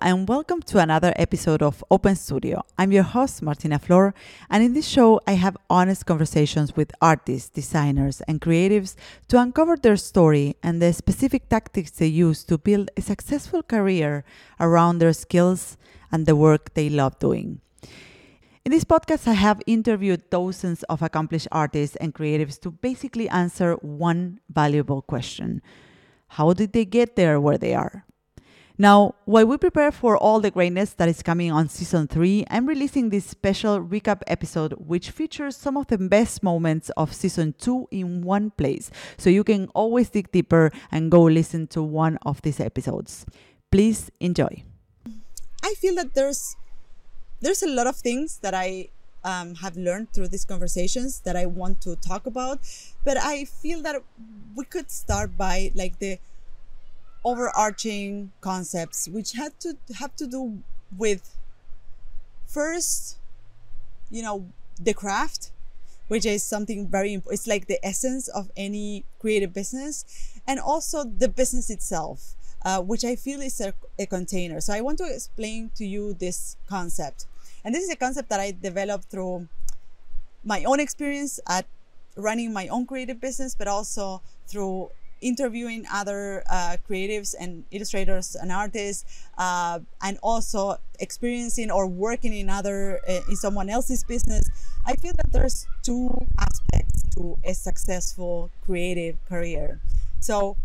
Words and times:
And 0.00 0.28
welcome 0.28 0.62
to 0.62 0.78
another 0.78 1.12
episode 1.16 1.62
of 1.62 1.82
Open 1.90 2.16
Studio. 2.16 2.62
I'm 2.76 2.92
your 2.92 3.02
host, 3.02 3.40
Martina 3.40 3.78
Flor, 3.78 4.14
and 4.50 4.62
in 4.62 4.74
this 4.74 4.86
show, 4.86 5.20
I 5.26 5.32
have 5.32 5.56
honest 5.70 6.06
conversations 6.06 6.76
with 6.76 6.92
artists, 7.00 7.48
designers, 7.48 8.20
and 8.22 8.40
creatives 8.40 8.94
to 9.28 9.40
uncover 9.40 9.76
their 9.76 9.96
story 9.96 10.56
and 10.62 10.82
the 10.82 10.92
specific 10.92 11.48
tactics 11.48 11.92
they 11.92 12.08
use 12.08 12.44
to 12.44 12.58
build 12.58 12.90
a 12.96 13.00
successful 13.00 13.62
career 13.62 14.24
around 14.58 14.98
their 14.98 15.12
skills 15.12 15.76
and 16.10 16.26
the 16.26 16.36
work 16.36 16.74
they 16.74 16.90
love 16.90 17.18
doing. 17.18 17.60
In 18.64 18.72
this 18.72 18.84
podcast, 18.84 19.28
I 19.28 19.34
have 19.34 19.62
interviewed 19.66 20.28
dozens 20.30 20.82
of 20.84 21.00
accomplished 21.00 21.48
artists 21.52 21.96
and 21.96 22.12
creatives 22.12 22.60
to 22.62 22.70
basically 22.70 23.28
answer 23.28 23.74
one 23.74 24.40
valuable 24.50 25.02
question 25.02 25.62
How 26.28 26.52
did 26.52 26.72
they 26.72 26.84
get 26.84 27.14
there 27.14 27.40
where 27.40 27.58
they 27.58 27.74
are? 27.74 28.04
Now, 28.78 29.14
while 29.24 29.46
we 29.46 29.56
prepare 29.56 29.90
for 29.90 30.18
all 30.18 30.38
the 30.40 30.50
greatness 30.50 30.92
that 30.94 31.08
is 31.08 31.22
coming 31.22 31.50
on 31.50 31.70
season 31.70 32.08
3, 32.08 32.44
I'm 32.50 32.66
releasing 32.66 33.08
this 33.08 33.24
special 33.24 33.80
recap 33.80 34.20
episode 34.26 34.74
which 34.74 35.12
features 35.12 35.56
some 35.56 35.78
of 35.78 35.86
the 35.86 35.96
best 35.96 36.42
moments 36.42 36.90
of 36.90 37.14
season 37.14 37.54
2 37.58 37.88
in 37.90 38.20
one 38.20 38.50
place. 38.50 38.90
So 39.16 39.30
you 39.30 39.44
can 39.44 39.68
always 39.68 40.10
dig 40.10 40.30
deeper 40.30 40.70
and 40.92 41.10
go 41.10 41.22
listen 41.22 41.68
to 41.68 41.82
one 41.82 42.18
of 42.26 42.42
these 42.42 42.60
episodes. 42.60 43.24
Please 43.72 44.10
enjoy. 44.20 44.62
I 45.62 45.72
feel 45.74 45.94
that 45.94 46.12
there's 46.12 46.56
there's 47.40 47.62
a 47.62 47.68
lot 47.68 47.86
of 47.86 47.96
things 47.96 48.38
that 48.38 48.52
I 48.52 48.88
um, 49.24 49.54
have 49.56 49.76
learned 49.76 50.12
through 50.12 50.28
these 50.28 50.44
conversations 50.44 51.20
that 51.20 51.34
I 51.34 51.46
want 51.46 51.80
to 51.82 51.96
talk 51.96 52.26
about, 52.26 52.60
but 53.04 53.16
I 53.16 53.44
feel 53.44 53.80
that 53.82 54.02
we 54.54 54.64
could 54.64 54.90
start 54.90 55.36
by 55.36 55.72
like 55.74 55.98
the 55.98 56.18
overarching 57.26 58.30
concepts 58.40 59.08
which 59.08 59.32
had 59.32 59.52
to 59.58 59.76
have 59.98 60.14
to 60.14 60.26
do 60.28 60.62
with 60.96 61.36
first 62.46 63.18
you 64.10 64.22
know 64.22 64.46
the 64.80 64.94
craft 64.94 65.50
which 66.06 66.24
is 66.24 66.40
something 66.44 66.86
very 66.86 67.12
important 67.12 67.36
it's 67.36 67.48
like 67.48 67.66
the 67.66 67.84
essence 67.84 68.28
of 68.28 68.52
any 68.56 69.04
creative 69.18 69.52
business 69.52 70.04
and 70.46 70.60
also 70.60 71.02
the 71.02 71.28
business 71.28 71.68
itself 71.68 72.36
uh, 72.66 72.80
which 72.80 73.04
i 73.04 73.14
feel 73.16 73.40
is 73.40 73.60
a, 73.60 73.72
a 73.98 74.06
container. 74.06 74.60
So 74.60 74.72
i 74.72 74.80
want 74.80 74.98
to 74.98 75.06
explain 75.06 75.70
to 75.76 75.86
you 75.86 76.14
this 76.14 76.56
concept. 76.68 77.26
And 77.64 77.74
this 77.74 77.84
is 77.84 77.90
a 77.90 77.96
concept 77.96 78.28
that 78.30 78.40
i 78.40 78.50
developed 78.50 79.04
through 79.04 79.48
my 80.44 80.64
own 80.64 80.80
experience 80.80 81.40
at 81.48 81.66
running 82.16 82.52
my 82.52 82.66
own 82.68 82.86
creative 82.86 83.20
business 83.20 83.54
but 83.54 83.68
also 83.68 84.22
through 84.48 84.90
interviewing 85.20 85.84
other 85.92 86.42
uh, 86.50 86.76
creatives 86.88 87.34
and 87.38 87.64
illustrators 87.70 88.34
and 88.34 88.52
artists 88.52 89.04
uh, 89.38 89.80
and 90.02 90.18
also 90.22 90.76
experiencing 91.00 91.70
or 91.70 91.86
working 91.86 92.34
in 92.34 92.50
other 92.50 93.00
uh, 93.08 93.20
in 93.28 93.36
someone 93.36 93.68
else's 93.68 94.04
business 94.04 94.50
i 94.84 94.94
feel 94.94 95.12
that 95.16 95.32
there's 95.32 95.66
two 95.82 96.10
aspects 96.38 96.96
to 97.16 97.38
a 97.44 97.54
successful 97.54 98.50
creative 98.64 99.16
career. 99.28 99.80
So 100.20 100.56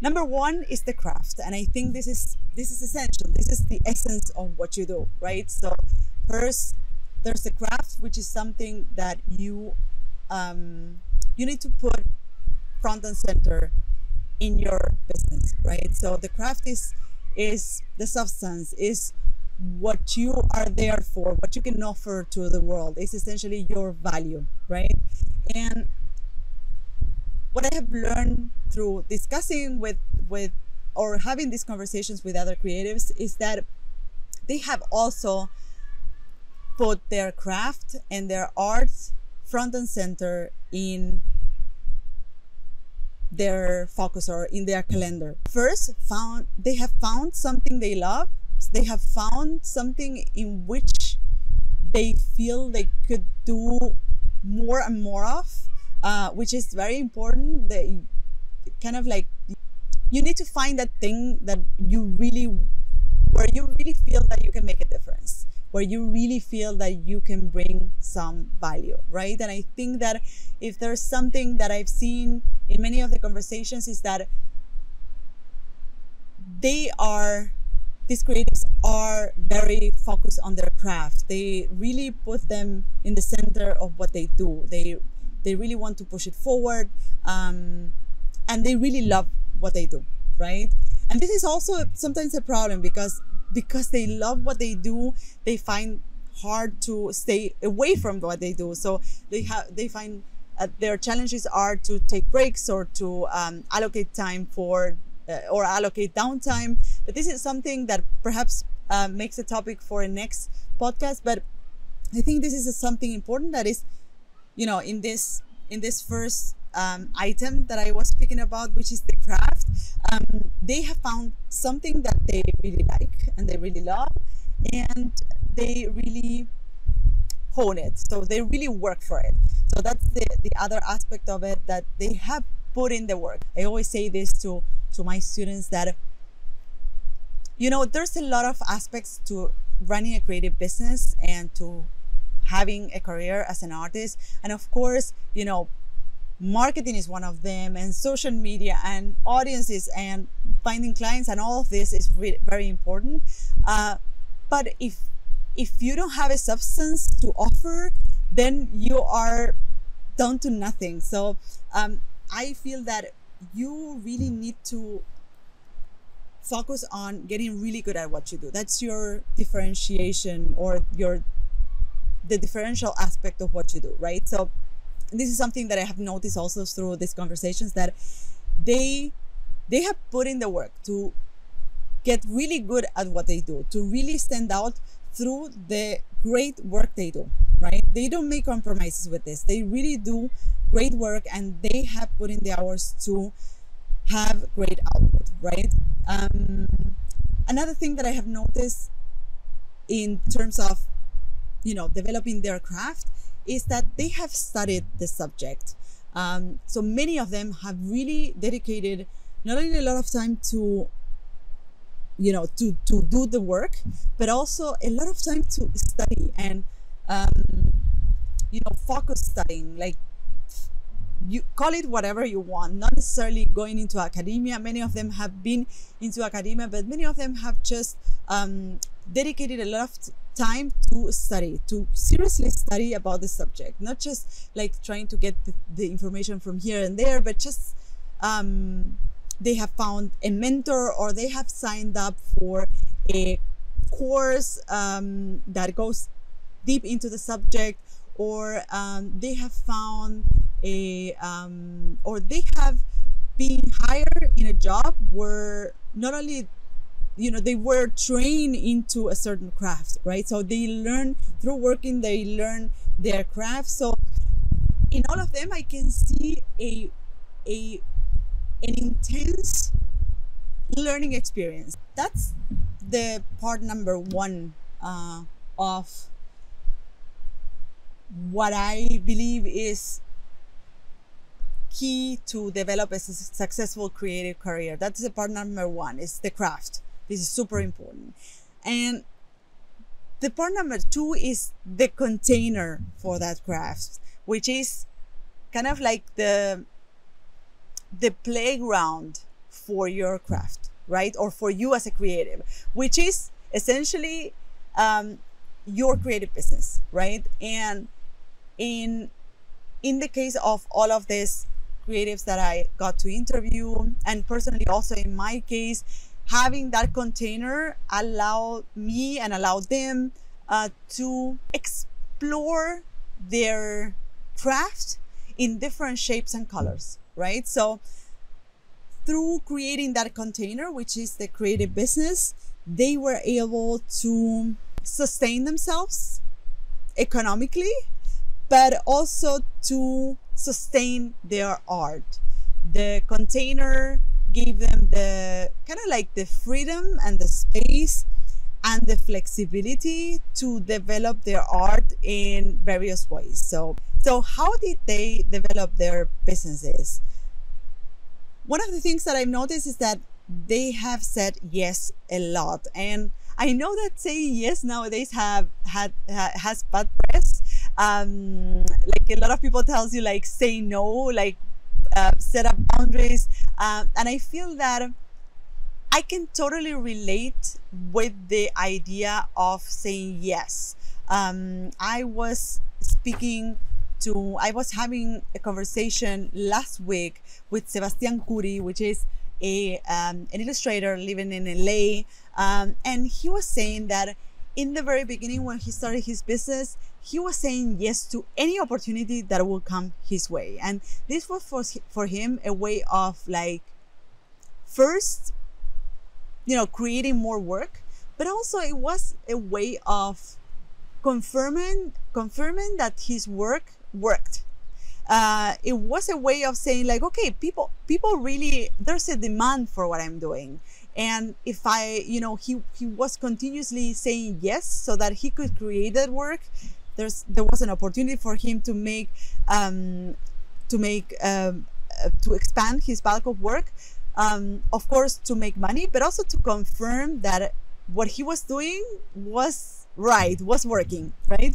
number 0.00 0.24
one 0.24 0.64
is 0.68 0.82
the 0.82 0.92
craft 0.92 1.40
and 1.44 1.54
i 1.54 1.64
think 1.64 1.92
this 1.92 2.06
is 2.06 2.36
this 2.56 2.70
is 2.70 2.82
essential. 2.82 3.30
This 3.30 3.48
is 3.48 3.66
the 3.66 3.80
essence 3.86 4.30
of 4.30 4.58
what 4.58 4.76
you 4.76 4.86
do 4.86 5.08
right? 5.20 5.50
So 5.50 5.74
first 6.28 6.76
there's 7.22 7.42
the 7.42 7.52
craft 7.52 7.96
which 8.00 8.16
is 8.18 8.26
something 8.28 8.86
that 8.96 9.18
you 9.28 9.74
um, 10.30 11.00
you 11.36 11.46
need 11.46 11.60
to 11.62 11.70
put 11.70 12.04
front 12.80 13.04
and 13.04 13.16
center 13.16 13.72
in 14.38 14.58
your 14.58 14.94
business 15.12 15.54
right? 15.64 15.90
So 15.92 16.16
the 16.16 16.28
craft 16.28 16.66
is 16.66 16.94
is 17.36 17.82
the 17.96 18.06
substance 18.06 18.72
is 18.74 19.12
what 19.78 20.16
you 20.16 20.42
are 20.54 20.68
there 20.68 20.98
for 20.98 21.34
what 21.34 21.54
you 21.54 21.62
can 21.62 21.82
offer 21.82 22.26
to 22.30 22.48
the 22.48 22.60
world 22.60 22.96
is 22.98 23.14
essentially 23.14 23.66
your 23.68 23.92
value 23.92 24.46
right? 24.68 24.96
And 25.54 25.88
what 27.52 27.66
i 27.66 27.74
have 27.74 27.90
learned 27.90 28.50
through 28.70 29.04
discussing 29.08 29.80
with 29.80 29.98
with 30.28 30.52
or 30.94 31.18
having 31.18 31.50
these 31.50 31.64
conversations 31.64 32.22
with 32.22 32.36
other 32.36 32.54
creatives 32.54 33.10
is 33.16 33.36
that 33.36 33.64
they 34.46 34.58
have 34.58 34.82
also 34.90 35.48
put 36.76 37.00
their 37.10 37.30
craft 37.32 37.96
and 38.10 38.30
their 38.30 38.50
art 38.56 38.90
front 39.44 39.74
and 39.74 39.88
center 39.88 40.50
in 40.72 41.20
their 43.30 43.86
focus 43.86 44.28
or 44.28 44.46
in 44.46 44.66
their 44.66 44.82
calendar. 44.82 45.36
First, 45.50 45.94
found 46.08 46.46
they 46.58 46.76
have 46.76 46.90
found 47.00 47.34
something 47.34 47.80
they 47.80 47.94
love. 47.94 48.28
They 48.72 48.84
have 48.84 49.00
found 49.00 49.64
something 49.64 50.24
in 50.34 50.66
which 50.66 51.16
they 51.92 52.14
feel 52.36 52.68
they 52.68 52.88
could 53.06 53.24
do 53.44 53.96
more 54.44 54.80
and 54.80 55.02
more 55.02 55.24
of, 55.24 55.48
uh, 56.02 56.30
which 56.30 56.52
is 56.52 56.72
very 56.72 56.98
important. 56.98 57.68
They 57.68 58.02
kind 58.82 58.96
of 58.96 59.06
like 59.06 59.26
you 60.10 60.22
need 60.22 60.36
to 60.36 60.44
find 60.44 60.78
that 60.78 60.90
thing 61.00 61.38
that 61.42 61.58
you 61.78 62.02
really, 62.18 62.46
where 63.30 63.46
you 63.52 63.66
really 63.78 63.94
feel 63.94 64.22
that 64.28 64.44
you 64.44 64.52
can 64.52 64.66
make 64.66 64.78
difference 64.78 64.89
where 65.70 65.82
you 65.82 66.06
really 66.06 66.40
feel 66.40 66.74
that 66.76 67.06
you 67.06 67.20
can 67.20 67.48
bring 67.48 67.92
some 68.00 68.50
value, 68.60 68.98
right? 69.10 69.40
And 69.40 69.50
I 69.50 69.64
think 69.76 70.00
that 70.00 70.22
if 70.60 70.78
there's 70.78 71.00
something 71.00 71.58
that 71.58 71.70
I've 71.70 71.88
seen 71.88 72.42
in 72.68 72.82
many 72.82 73.00
of 73.00 73.10
the 73.10 73.18
conversations 73.18 73.86
is 73.86 74.00
that 74.02 74.28
they 76.60 76.90
are 76.98 77.52
these 78.08 78.24
creatives 78.24 78.64
are 78.82 79.32
very 79.38 79.92
focused 80.04 80.40
on 80.42 80.56
their 80.56 80.70
craft. 80.76 81.28
They 81.28 81.68
really 81.70 82.10
put 82.10 82.48
them 82.48 82.84
in 83.04 83.14
the 83.14 83.22
center 83.22 83.70
of 83.80 83.96
what 83.98 84.12
they 84.12 84.26
do. 84.36 84.66
They 84.66 84.96
they 85.44 85.54
really 85.54 85.76
want 85.76 85.96
to 85.98 86.04
push 86.04 86.26
it 86.26 86.34
forward, 86.34 86.90
um, 87.24 87.92
and 88.48 88.66
they 88.66 88.74
really 88.74 89.02
love 89.02 89.28
what 89.60 89.74
they 89.74 89.86
do, 89.86 90.04
right? 90.38 90.68
And 91.08 91.20
this 91.20 91.30
is 91.30 91.44
also 91.44 91.84
sometimes 91.94 92.34
a 92.34 92.40
problem 92.40 92.80
because 92.80 93.22
because 93.52 93.90
they 93.90 94.06
love 94.06 94.44
what 94.44 94.58
they 94.58 94.74
do, 94.74 95.14
they 95.44 95.56
find 95.56 96.00
hard 96.36 96.80
to 96.82 97.12
stay 97.12 97.54
away 97.62 97.94
from 97.96 98.20
what 98.20 98.40
they 98.40 98.52
do. 98.52 98.74
So 98.74 99.00
they 99.30 99.42
have 99.42 99.74
they 99.74 99.88
find 99.88 100.22
uh, 100.58 100.68
their 100.78 100.96
challenges 100.96 101.46
are 101.46 101.76
to 101.76 101.98
take 102.00 102.30
breaks 102.30 102.68
or 102.68 102.86
to 102.94 103.26
um, 103.32 103.64
allocate 103.72 104.12
time 104.14 104.46
for 104.46 104.96
uh, 105.28 105.38
or 105.50 105.64
allocate 105.64 106.14
downtime. 106.14 106.76
But 107.06 107.14
this 107.14 107.26
is 107.26 107.40
something 107.40 107.86
that 107.86 108.04
perhaps 108.22 108.64
uh, 108.90 109.08
makes 109.08 109.38
a 109.38 109.44
topic 109.44 109.80
for 109.80 110.02
a 110.02 110.08
next 110.08 110.50
podcast. 110.80 111.20
But 111.24 111.42
I 112.14 112.20
think 112.20 112.42
this 112.42 112.54
is 112.54 112.74
something 112.76 113.12
important 113.12 113.52
that 113.52 113.66
is, 113.66 113.84
you 114.56 114.66
know, 114.66 114.78
in 114.78 115.00
this 115.00 115.42
in 115.68 115.80
this 115.80 116.02
first 116.02 116.56
um, 116.74 117.10
item 117.16 117.66
that 117.66 117.78
I 117.78 117.92
was 117.92 118.08
speaking 118.08 118.40
about, 118.40 118.74
which 118.74 118.92
is 118.92 119.02
the 119.02 119.16
craft, 119.24 119.66
um, 120.12 120.50
they 120.62 120.82
have 120.82 120.98
found 120.98 121.32
something 121.48 122.02
that 122.02 122.16
they 122.26 122.42
really 122.62 122.84
like 122.88 123.28
and 123.36 123.48
they 123.48 123.56
really 123.56 123.80
love, 123.80 124.12
and 124.72 125.12
they 125.54 125.88
really 125.92 126.46
hone 127.52 127.78
it. 127.78 127.98
So 127.98 128.22
they 128.22 128.42
really 128.42 128.68
work 128.68 129.02
for 129.02 129.20
it. 129.20 129.34
So 129.74 129.80
that's 129.82 130.06
the, 130.10 130.26
the 130.42 130.52
other 130.60 130.80
aspect 130.88 131.28
of 131.28 131.42
it 131.42 131.58
that 131.66 131.84
they 131.98 132.14
have 132.14 132.44
put 132.74 132.92
in 132.92 133.06
the 133.06 133.16
work. 133.16 133.40
I 133.56 133.64
always 133.64 133.88
say 133.88 134.08
this 134.08 134.32
to, 134.42 134.62
to 134.94 135.04
my 135.04 135.18
students 135.18 135.68
that, 135.68 135.96
you 137.58 137.70
know, 137.70 137.84
there's 137.84 138.16
a 138.16 138.22
lot 138.22 138.44
of 138.44 138.58
aspects 138.68 139.20
to 139.26 139.52
running 139.86 140.14
a 140.14 140.20
creative 140.20 140.58
business 140.58 141.16
and 141.22 141.52
to 141.56 141.86
having 142.44 142.90
a 142.94 143.00
career 143.00 143.44
as 143.48 143.62
an 143.62 143.72
artist. 143.72 144.18
And 144.42 144.52
of 144.52 144.70
course, 144.70 145.12
you 145.34 145.44
know, 145.44 145.68
marketing 146.40 146.96
is 146.96 147.06
one 147.08 147.22
of 147.22 147.42
them 147.42 147.76
and 147.76 147.94
social 147.94 148.30
media 148.30 148.78
and 148.84 149.14
audiences 149.26 149.88
and 149.94 150.26
finding 150.64 150.94
clients 150.94 151.28
and 151.28 151.38
all 151.38 151.60
of 151.60 151.68
this 151.68 151.92
is 151.92 152.08
very 152.08 152.68
important. 152.68 153.22
Uh, 153.66 153.96
but 154.48 154.74
if 154.80 154.98
if 155.56 155.82
you 155.82 155.94
don't 155.94 156.14
have 156.14 156.30
a 156.30 156.38
substance 156.38 157.06
to 157.20 157.28
offer 157.36 157.90
then 158.32 158.68
you 158.72 159.00
are 159.02 159.54
down 160.16 160.38
to 160.38 160.50
nothing. 160.50 161.00
So 161.00 161.36
um, 161.74 162.00
i 162.32 162.52
feel 162.54 162.82
that 162.84 163.12
you 163.52 164.00
really 164.04 164.30
need 164.30 164.54
to 164.64 165.02
focus 166.42 166.84
on 166.90 167.26
getting 167.26 167.60
really 167.60 167.82
good 167.82 167.96
at 167.96 168.10
what 168.10 168.32
you 168.32 168.38
do. 168.38 168.50
That's 168.50 168.80
your 168.80 169.22
differentiation 169.36 170.54
or 170.56 170.84
your 170.96 171.22
the 172.26 172.38
differential 172.38 172.94
aspect 173.00 173.40
of 173.40 173.52
what 173.52 173.74
you 173.74 173.80
do 173.80 173.94
right? 173.98 174.26
So 174.28 174.50
this 175.10 175.28
is 175.28 175.36
something 175.36 175.68
that 175.68 175.78
I 175.78 175.82
have 175.84 175.98
noticed 175.98 176.36
also 176.36 176.64
through 176.64 176.96
these 176.96 177.14
conversations 177.14 177.72
that 177.74 177.94
they 178.64 179.12
they 179.68 179.82
have 179.82 179.96
put 180.10 180.26
in 180.26 180.38
the 180.38 180.48
work 180.48 180.72
to 180.84 181.12
get 182.04 182.24
really 182.28 182.58
good 182.58 182.86
at 182.96 183.06
what 183.08 183.26
they 183.26 183.40
do, 183.40 183.64
to 183.70 183.82
really 183.82 184.18
stand 184.18 184.50
out 184.50 184.80
through 185.12 185.50
the 185.68 185.98
great 186.22 186.58
work 186.64 186.90
they 186.96 187.10
do, 187.10 187.30
right? 187.60 187.84
They 187.94 188.08
don't 188.08 188.28
make 188.28 188.44
compromises 188.44 189.08
with 189.08 189.24
this. 189.24 189.42
They 189.42 189.62
really 189.62 189.96
do 189.96 190.30
great 190.70 190.92
work 190.92 191.24
and 191.32 191.60
they 191.62 191.84
have 191.84 192.08
put 192.18 192.30
in 192.30 192.40
the 192.40 192.52
hours 192.52 192.94
to 193.04 193.32
have 194.08 194.52
great 194.54 194.80
output, 194.94 195.30
right? 195.40 195.72
Um, 196.08 196.66
another 197.48 197.74
thing 197.74 197.96
that 197.96 198.06
I 198.06 198.10
have 198.10 198.26
noticed 198.26 198.90
in 199.88 200.20
terms 200.30 200.58
of, 200.58 200.86
you 201.62 201.74
know, 201.74 201.88
developing 201.88 202.42
their 202.42 202.58
craft 202.58 203.06
is 203.50 203.64
that 203.64 203.84
they 203.98 204.08
have 204.08 204.30
studied 204.30 204.84
the 205.00 205.08
subject. 205.08 205.74
Um, 206.14 206.60
so 206.66 206.80
many 206.80 207.18
of 207.18 207.30
them 207.30 207.52
have 207.64 207.76
really 207.82 208.32
dedicated 208.38 209.06
not 209.44 209.58
only 209.58 209.78
a 209.78 209.82
lot 209.82 209.96
of 209.96 210.10
time 210.10 210.38
to 210.50 210.88
you 212.18 212.32
know 212.32 212.46
to 212.56 212.76
to 212.84 213.02
do 213.02 213.26
the 213.26 213.40
work 213.40 213.80
but 214.18 214.28
also 214.28 214.74
a 214.82 214.90
lot 214.90 215.08
of 215.08 215.16
time 215.22 215.42
to 215.42 215.66
study 215.74 216.30
and 216.36 216.64
um, 217.08 217.72
you 218.50 218.60
know 218.60 218.76
focus 218.86 219.24
studying 219.32 219.76
like 219.78 219.96
you 221.26 221.42
call 221.56 221.72
it 221.72 221.86
whatever 221.86 222.24
you 222.24 222.40
want 222.40 222.74
not 222.74 222.94
necessarily 222.94 223.46
going 223.54 223.78
into 223.78 223.98
academia 223.98 224.58
many 224.58 224.82
of 224.82 224.92
them 224.92 225.10
have 225.10 225.42
been 225.42 225.66
into 226.00 226.22
academia 226.22 226.68
but 226.68 226.86
many 226.86 227.04
of 227.04 227.16
them 227.16 227.36
have 227.36 227.62
just 227.62 227.96
um, 228.28 228.78
dedicated 229.12 229.60
a 229.60 229.64
lot 229.64 229.82
of 229.82 229.98
time 230.34 230.72
to 230.88 231.10
study 231.12 231.60
to 231.66 231.86
seriously 231.92 232.50
study 232.50 232.94
about 232.94 233.20
the 233.20 233.28
subject. 233.28 233.80
Not 233.80 233.98
just 233.98 234.50
like 234.54 234.82
trying 234.82 235.06
to 235.08 235.16
get 235.16 235.34
the, 235.44 235.52
the 235.74 235.90
information 235.90 236.40
from 236.40 236.60
here 236.60 236.82
and 236.82 236.98
there 236.98 237.20
but 237.20 237.38
just 237.38 237.76
um, 238.22 238.98
they 239.40 239.54
have 239.54 239.70
found 239.70 240.12
a 240.22 240.30
mentor 240.30 240.92
or 240.92 241.12
they 241.12 241.28
have 241.28 241.48
signed 241.48 241.96
up 241.96 242.16
for 242.38 242.68
a 243.12 243.38
course 243.90 244.60
um, 244.68 245.42
that 245.46 245.74
goes 245.74 246.08
deep 246.64 246.84
into 246.84 247.08
the 247.08 247.18
subject 247.18 247.78
or 248.16 248.62
um, 248.70 249.12
they 249.18 249.34
have 249.34 249.52
found 249.52 250.24
a 250.62 251.14
um, 251.22 251.98
or 252.04 252.20
they 252.20 252.44
have 252.56 252.78
been 253.38 253.72
hired 253.80 254.30
in 254.36 254.46
a 254.46 254.52
job 254.52 254.94
where 255.10 255.72
not 255.94 256.12
only 256.12 256.46
you 257.20 257.30
know 257.30 257.40
they 257.40 257.54
were 257.54 257.86
trained 257.86 258.56
into 258.56 259.08
a 259.08 259.14
certain 259.14 259.50
craft 259.50 259.98
right 260.04 260.28
so 260.28 260.42
they 260.42 260.66
learn 260.66 261.14
through 261.40 261.56
working 261.56 262.00
they 262.00 262.24
learn 262.24 262.70
their 262.98 263.24
craft 263.24 263.68
so 263.68 263.94
in 264.90 265.02
all 265.08 265.20
of 265.20 265.32
them 265.32 265.50
i 265.52 265.62
can 265.62 265.90
see 265.90 266.42
a 266.58 266.90
a 267.46 267.80
an 268.62 268.74
intense 268.76 269.72
learning 270.76 271.12
experience. 271.12 271.76
That's 271.96 272.34
the 272.88 273.22
part 273.40 273.62
number 273.62 273.98
one 273.98 274.54
uh, 274.82 275.22
of 275.58 275.88
what 278.30 278.52
I 278.52 279.00
believe 279.04 279.46
is 279.46 280.00
key 281.72 282.18
to 282.26 282.50
develop 282.50 282.92
a 282.92 282.98
successful 282.98 283.88
creative 283.88 284.38
career. 284.38 284.76
That's 284.76 285.00
the 285.00 285.10
part 285.10 285.30
number 285.30 285.68
one. 285.68 285.98
Is 285.98 286.18
the 286.18 286.30
craft. 286.30 286.82
This 287.10 287.20
is 287.20 287.28
super 287.28 287.60
important. 287.60 288.14
And 288.64 289.02
the 290.20 290.30
part 290.30 290.52
number 290.54 290.78
two 290.78 291.14
is 291.14 291.50
the 291.66 291.88
container 291.88 292.80
for 292.96 293.18
that 293.18 293.44
craft, 293.44 293.98
which 294.26 294.48
is 294.48 294.86
kind 295.52 295.66
of 295.66 295.80
like 295.80 296.04
the 296.14 296.64
the 297.90 298.10
playground 298.22 299.20
for 299.48 299.88
your 299.88 300.20
craft, 300.20 300.70
right? 300.86 301.16
Or 301.18 301.32
for 301.32 301.50
you 301.50 301.74
as 301.74 301.84
a 301.84 301.90
creative, 301.90 302.42
which 302.74 302.96
is 302.96 303.32
essentially 303.52 304.32
um, 304.78 305.18
your 305.66 305.96
creative 305.96 306.32
business, 306.32 306.80
right? 306.92 307.26
And 307.40 307.88
in 308.56 309.10
in 309.82 309.98
the 309.98 310.06
case 310.06 310.36
of 310.36 310.64
all 310.70 310.92
of 310.92 311.08
these 311.08 311.48
creatives 311.88 312.24
that 312.26 312.38
I 312.38 312.68
got 312.76 313.00
to 313.00 313.10
interview, 313.10 313.94
and 314.06 314.24
personally 314.28 314.68
also 314.68 314.94
in 314.94 315.16
my 315.16 315.42
case, 315.48 315.82
having 316.30 316.70
that 316.70 316.94
container 316.94 317.76
allowed 317.90 318.64
me 318.74 319.18
and 319.18 319.32
allowed 319.32 319.64
them 319.68 320.12
uh, 320.48 320.68
to 320.88 321.38
explore 321.52 322.82
their 323.28 323.94
craft 324.40 324.98
in 325.36 325.58
different 325.58 325.98
shapes 325.98 326.34
and 326.34 326.48
colors 326.48 326.98
right? 327.20 327.46
So 327.46 327.80
through 329.06 329.42
creating 329.44 329.92
that 329.94 330.14
container, 330.14 330.72
which 330.72 330.96
is 330.96 331.16
the 331.16 331.28
creative 331.28 331.74
business, 331.74 332.34
they 332.66 332.96
were 332.96 333.20
able 333.24 333.80
to 334.00 334.56
sustain 334.82 335.44
themselves 335.44 336.20
economically, 336.96 337.72
but 338.48 338.82
also 338.86 339.40
to 339.64 340.16
sustain 340.34 341.14
their 341.22 341.60
art. 341.68 342.18
The 342.72 343.02
container 343.06 344.00
gave 344.32 344.58
them 344.58 344.88
the 344.90 345.50
kind 345.66 345.78
of 345.78 345.88
like 345.88 346.12
the 346.14 346.26
freedom 346.26 346.98
and 347.04 347.18
the 347.18 347.28
space 347.28 348.04
and 348.62 348.82
the 348.82 348.96
flexibility 348.96 350.20
to 350.34 350.60
develop 350.60 351.24
their 351.24 351.42
art 351.42 351.92
in 352.02 352.58
various 352.64 353.10
ways. 353.10 353.40
So, 353.40 353.76
so 354.00 354.20
how 354.20 354.56
did 354.58 354.78
they 354.86 355.24
develop 355.30 355.76
their 355.76 356.08
businesses? 356.26 357.00
one 358.50 358.60
of 358.66 358.72
the 358.72 358.80
things 358.80 359.04
that 359.04 359.14
I've 359.14 359.28
noticed 359.28 359.68
is 359.68 359.76
that 359.76 360.00
they 360.48 360.72
have 360.72 361.04
said 361.04 361.38
yes 361.52 361.92
a 362.10 362.18
lot, 362.18 362.66
and 362.74 363.12
I 363.38 363.52
know 363.52 363.72
that 363.76 363.90
saying 363.94 364.34
yes 364.34 364.64
nowadays 364.64 365.12
have 365.12 365.46
had 365.64 365.92
ha, 366.10 366.32
has 366.34 366.64
bad 366.64 366.88
press. 366.98 367.42
Um, 367.78 368.64
like 368.64 369.06
a 369.16 369.20
lot 369.20 369.30
of 369.30 369.40
people 369.40 369.62
tells 369.62 369.94
you 369.94 370.02
like 370.02 370.26
say 370.26 370.60
no, 370.60 370.84
like 371.14 371.36
uh, 371.94 372.10
set 372.18 372.44
up 372.44 372.56
boundaries, 372.76 373.28
um, 373.60 373.90
and 373.94 374.08
I 374.08 374.18
feel 374.18 374.56
that 374.56 374.90
I 375.92 376.00
can 376.02 376.28
totally 376.32 376.74
relate 376.74 377.58
with 377.92 378.14
the 378.28 378.50
idea 378.56 379.28
of 379.36 379.60
saying 379.60 380.18
yes. 380.20 380.76
Um, 381.08 381.70
I 381.78 382.04
was 382.04 382.60
speaking 382.80 383.58
to 384.00 384.38
I 384.40 384.52
was 384.52 384.72
having 384.72 385.22
a 385.34 385.38
conversation 385.38 386.30
last 386.32 386.80
week 386.80 387.22
with 387.50 387.68
Sebastian 387.68 388.20
Curi, 388.20 388.62
which 388.62 388.80
is 388.80 389.04
a 389.42 389.76
um, 389.88 390.26
an 390.32 390.40
illustrator 390.40 390.96
living 390.96 391.30
in 391.30 391.44
LA, 391.44 392.04
um, 392.36 392.76
and 392.84 393.06
he 393.06 393.28
was 393.28 393.44
saying 393.44 393.88
that 393.88 394.16
in 394.56 394.74
the 394.74 394.82
very 394.82 395.04
beginning 395.04 395.44
when 395.44 395.58
he 395.58 395.70
started 395.70 396.04
his 396.04 396.22
business, 396.22 396.78
he 397.02 397.18
was 397.18 397.36
saying 397.36 397.76
yes 397.78 398.04
to 398.06 398.24
any 398.36 398.60
opportunity 398.60 399.22
that 399.22 399.46
will 399.46 399.60
come 399.60 399.92
his 400.06 400.30
way, 400.30 400.58
and 400.62 400.80
this 401.08 401.28
was 401.28 401.42
for 401.42 401.62
for 401.88 402.06
him 402.06 402.40
a 402.44 402.52
way 402.52 402.82
of 402.90 403.26
like 403.26 403.62
first, 404.66 405.32
you 406.44 406.56
know, 406.56 406.66
creating 406.66 407.16
more 407.16 407.38
work, 407.38 407.82
but 408.16 408.26
also 408.26 408.58
it 408.58 408.76
was 408.76 409.14
a 409.28 409.36
way 409.36 409.78
of 409.86 410.36
confirming 411.02 411.92
confirming 412.12 412.76
that 412.76 413.00
his 413.00 413.26
work 413.26 413.72
worked. 413.92 414.44
Uh, 415.08 415.54
it 415.64 415.72
was 415.72 416.08
a 416.08 416.16
way 416.16 416.44
of 416.44 416.56
saying 416.56 416.86
like, 416.86 417.02
okay, 417.02 417.32
people, 417.40 417.72
people 417.88 418.18
really, 418.18 418.70
there's 418.78 419.08
a 419.08 419.16
demand 419.16 419.68
for 419.68 419.88
what 419.88 420.00
I'm 420.00 420.20
doing. 420.20 420.60
And 420.96 421.34
if 421.44 421.66
I, 421.66 422.04
you 422.06 422.20
know, 422.20 422.36
he, 422.36 422.62
he 422.78 422.86
was 422.86 423.16
continuously 423.16 423.92
saying 423.92 424.38
yes 424.40 424.66
so 424.66 424.94
that 424.94 425.14
he 425.14 425.30
could 425.30 425.58
create 425.58 425.94
that 425.94 426.10
work. 426.10 426.42
There's, 426.96 427.24
there 427.28 427.44
was 427.44 427.62
an 427.62 427.70
opportunity 427.70 428.16
for 428.16 428.36
him 428.36 428.60
to 428.62 428.74
make, 428.74 429.08
um, 429.48 430.16
to 430.68 430.78
make, 430.78 431.14
um, 431.22 431.66
uh, 432.04 432.10
to 432.22 432.34
expand 432.34 432.84
his 432.84 433.00
bulk 433.00 433.26
of 433.26 433.40
work. 433.40 433.72
Um, 434.16 434.64
of 434.72 434.88
course, 434.88 435.16
to 435.24 435.34
make 435.34 435.56
money, 435.56 435.86
but 435.90 436.02
also 436.02 436.22
to 436.24 436.36
confirm 436.38 437.20
that 437.20 437.54
what 437.86 438.08
he 438.08 438.22
was 438.22 438.42
doing 438.42 438.84
was 439.14 439.86
right, 439.96 440.40
was 440.40 440.66
working, 440.66 441.12
right? 441.28 441.54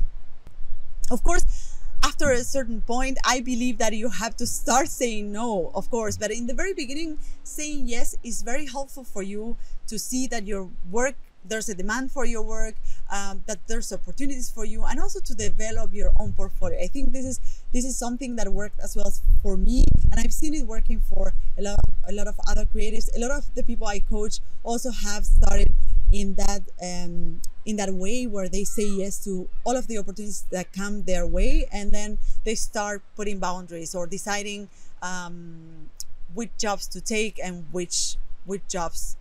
Of 1.11 1.23
course, 1.23 1.75
after 2.03 2.31
a 2.31 2.43
certain 2.43 2.81
point, 2.81 3.17
I 3.25 3.41
believe 3.41 3.77
that 3.79 3.93
you 3.93 4.09
have 4.09 4.35
to 4.37 4.45
start 4.45 4.87
saying 4.89 5.31
no, 5.31 5.71
of 5.73 5.89
course. 5.89 6.17
But 6.17 6.31
in 6.31 6.47
the 6.47 6.53
very 6.53 6.73
beginning, 6.73 7.19
saying 7.43 7.87
yes 7.87 8.15
is 8.23 8.41
very 8.41 8.67
helpful 8.67 9.03
for 9.03 9.23
you 9.23 9.57
to 9.87 9.97
see 9.99 10.27
that 10.27 10.45
your 10.45 10.69
work 10.91 11.15
there's 11.47 11.69
a 11.69 11.75
demand 11.75 12.11
for 12.11 12.25
your 12.25 12.41
work, 12.41 12.75
um, 13.11 13.43
that 13.47 13.59
there's 13.67 13.91
opportunities 13.93 14.49
for 14.49 14.65
you, 14.65 14.83
and 14.83 14.99
also 14.99 15.19
to 15.19 15.33
develop 15.33 15.93
your 15.93 16.11
own 16.19 16.33
portfolio. 16.33 16.79
I 16.79 16.87
think 16.87 17.11
this 17.11 17.25
is 17.25 17.39
this 17.73 17.85
is 17.85 17.97
something 17.97 18.35
that 18.37 18.49
worked 18.49 18.79
as 18.79 18.95
well 18.95 19.13
for 19.41 19.57
me, 19.57 19.85
and 20.11 20.19
I've 20.19 20.33
seen 20.33 20.53
it 20.53 20.65
working 20.65 20.99
for 20.99 21.33
a 21.57 21.61
lot 21.61 21.77
of, 21.79 22.09
a 22.09 22.13
lot 22.13 22.27
of 22.27 22.39
other 22.47 22.65
creatives. 22.65 23.09
A 23.15 23.19
lot 23.19 23.31
of 23.31 23.53
the 23.55 23.63
people 23.63 23.87
I 23.87 23.99
coach 23.99 24.39
also 24.63 24.91
have 24.91 25.25
started 25.25 25.73
in 26.11 26.35
that 26.35 26.61
um, 26.81 27.41
in 27.65 27.75
that 27.77 27.93
way 27.93 28.27
where 28.27 28.47
they 28.47 28.63
say 28.63 28.87
yes 28.87 29.23
to 29.23 29.49
all 29.63 29.75
of 29.75 29.87
the 29.87 29.97
opportunities 29.97 30.45
that 30.51 30.71
come 30.71 31.03
their 31.03 31.25
way 31.25 31.67
and 31.71 31.91
then 31.91 32.17
they 32.43 32.55
start 32.55 33.01
putting 33.15 33.39
boundaries 33.39 33.95
or 33.95 34.05
deciding 34.05 34.69
um, 35.01 35.89
which 36.33 36.51
jobs 36.57 36.87
to 36.87 37.01
take 37.01 37.39
and 37.43 37.65
which 37.71 38.17
which 38.45 38.61
jobs 38.67 39.17